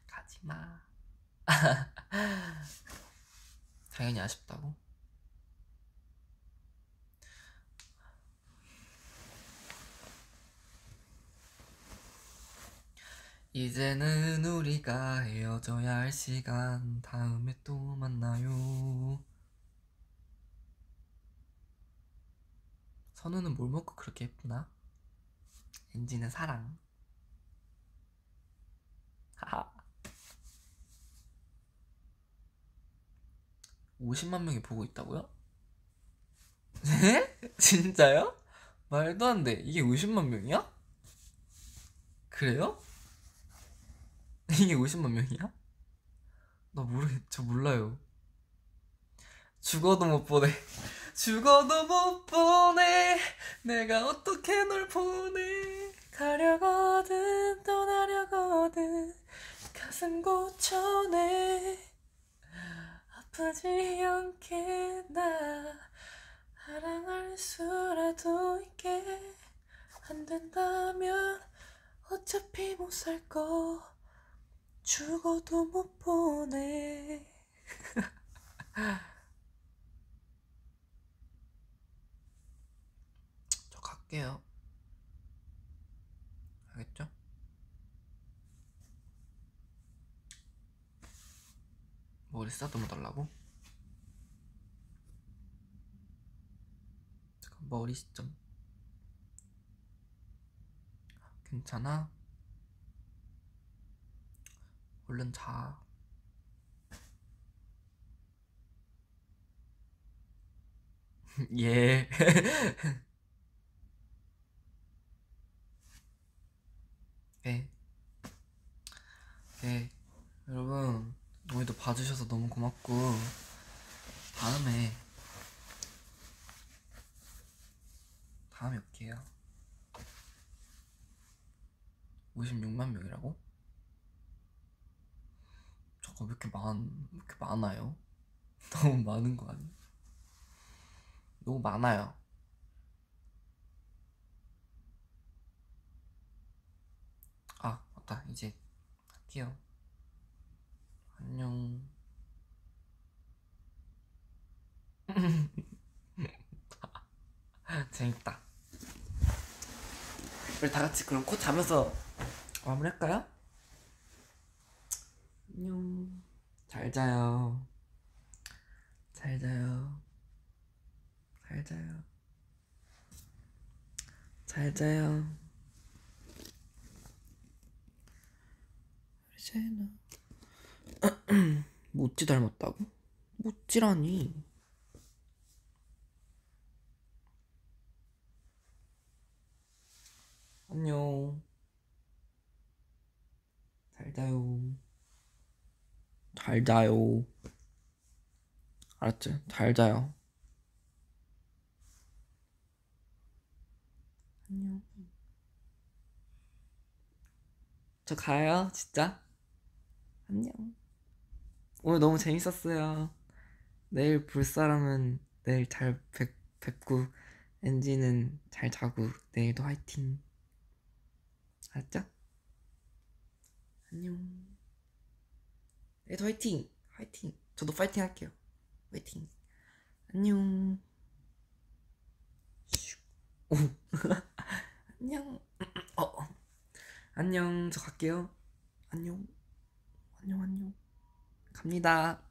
[0.07, 0.80] 가지마.
[3.93, 4.76] 당연히 아쉽다고.
[13.54, 19.22] 이제는 우리가 헤어져야 할 시간 다음에 또 만나요
[23.16, 24.70] 선우는 뭘 먹고 그렇게 예쁘나?
[25.93, 26.78] 엔지는 사랑
[29.36, 29.70] 하하
[33.99, 35.30] 50만 명이 보고 있다고요?
[36.84, 37.38] 네?
[37.60, 38.34] 진짜요?
[38.89, 39.54] 말도 안 돼.
[39.54, 40.68] 이게 50만 명이야?
[42.30, 42.80] 그래요?
[44.60, 45.52] 이게 50만 명이야?
[46.74, 47.97] 나 모르겠, 저 몰라요.
[49.62, 50.47] 죽어도 못 보내.
[51.16, 53.20] 죽어도 못 보내.
[53.64, 55.91] 내가 어떻게 널 보내.
[56.12, 59.14] 가려거든, 떠나려거든.
[59.74, 61.78] 가슴 고쳐내.
[63.16, 65.22] 아프지 않게 나
[66.66, 69.04] 사랑할 수라도 있게
[70.10, 71.39] 안 된다면
[72.10, 73.82] 어차피 못 살 거
[74.84, 77.23] 죽어도 못 보내
[83.69, 84.41] 저 갈게요
[86.73, 87.07] 알겠죠?
[92.29, 93.27] 머리 쓰다듬어 달라고?
[97.39, 98.36] 잠깐 머리 좀
[101.43, 102.09] 괜찮아?
[105.12, 105.78] 얼른 자.
[111.59, 112.07] 예.
[117.43, 117.68] 네.
[119.62, 119.89] 네.
[120.47, 121.14] 여러분,
[121.53, 122.93] 오늘도 봐주셔서 너무 고맙고,
[124.38, 124.93] 다음에,
[128.53, 129.22] 다음에 올게요.
[132.38, 133.51] 56만 명이라고?
[136.22, 137.95] 저거 왜 이렇게 많, 왜 이렇게 많아요?
[138.69, 139.67] 너무 많은 거 아니야?
[141.39, 142.13] 너무 많아요.
[147.59, 148.24] 아, 맞다.
[148.30, 148.53] 이제
[149.07, 149.57] 할게요.
[151.17, 151.82] 안녕.
[157.91, 158.39] 재밌다.
[160.61, 161.91] 우리 다 같이 그럼 코 자면서
[162.63, 163.40] 마무리할까요?
[165.56, 166.24] 안녕.
[166.68, 167.68] 잘 자요.
[169.12, 170.02] 잘 자요.
[171.47, 172.04] 잘 자요.
[174.45, 175.26] 잘 자요.
[179.38, 179.99] 이제는
[181.91, 182.86] 모찌 닮았다고?
[183.38, 184.34] 모찌라니.
[190.70, 191.41] 안녕.
[193.97, 194.82] 잘 자요.
[196.41, 197.23] 잘 자요.
[198.99, 199.43] 알았지?
[199.47, 200.11] 잘 자요.
[204.49, 204.81] 안녕.
[208.05, 209.23] 저 가요, 진짜.
[210.27, 210.51] 안녕.
[211.83, 213.13] 오늘 너무 재밌었어요.
[213.89, 217.05] 내일 볼 사람은 내일 잘 뵙, 뵙고,
[217.61, 220.19] 엔지는 잘 자고, 내일도 화이팅.
[221.75, 222.03] 알았죠?
[223.93, 224.51] 안녕.
[226.12, 226.70] 내일도 화이팅!
[226.91, 227.34] 화이팅!
[227.55, 228.30] 저도 파이팅 할게요.
[228.91, 229.30] 화이팅.
[230.14, 230.78] 안녕.
[234.99, 235.39] 안녕.
[235.95, 236.18] 어.
[237.14, 237.72] 안녕.
[237.72, 238.30] 저 갈게요.
[238.89, 239.26] 안녕.
[240.22, 240.74] 안녕, 안녕.
[241.53, 242.22] 갑니다.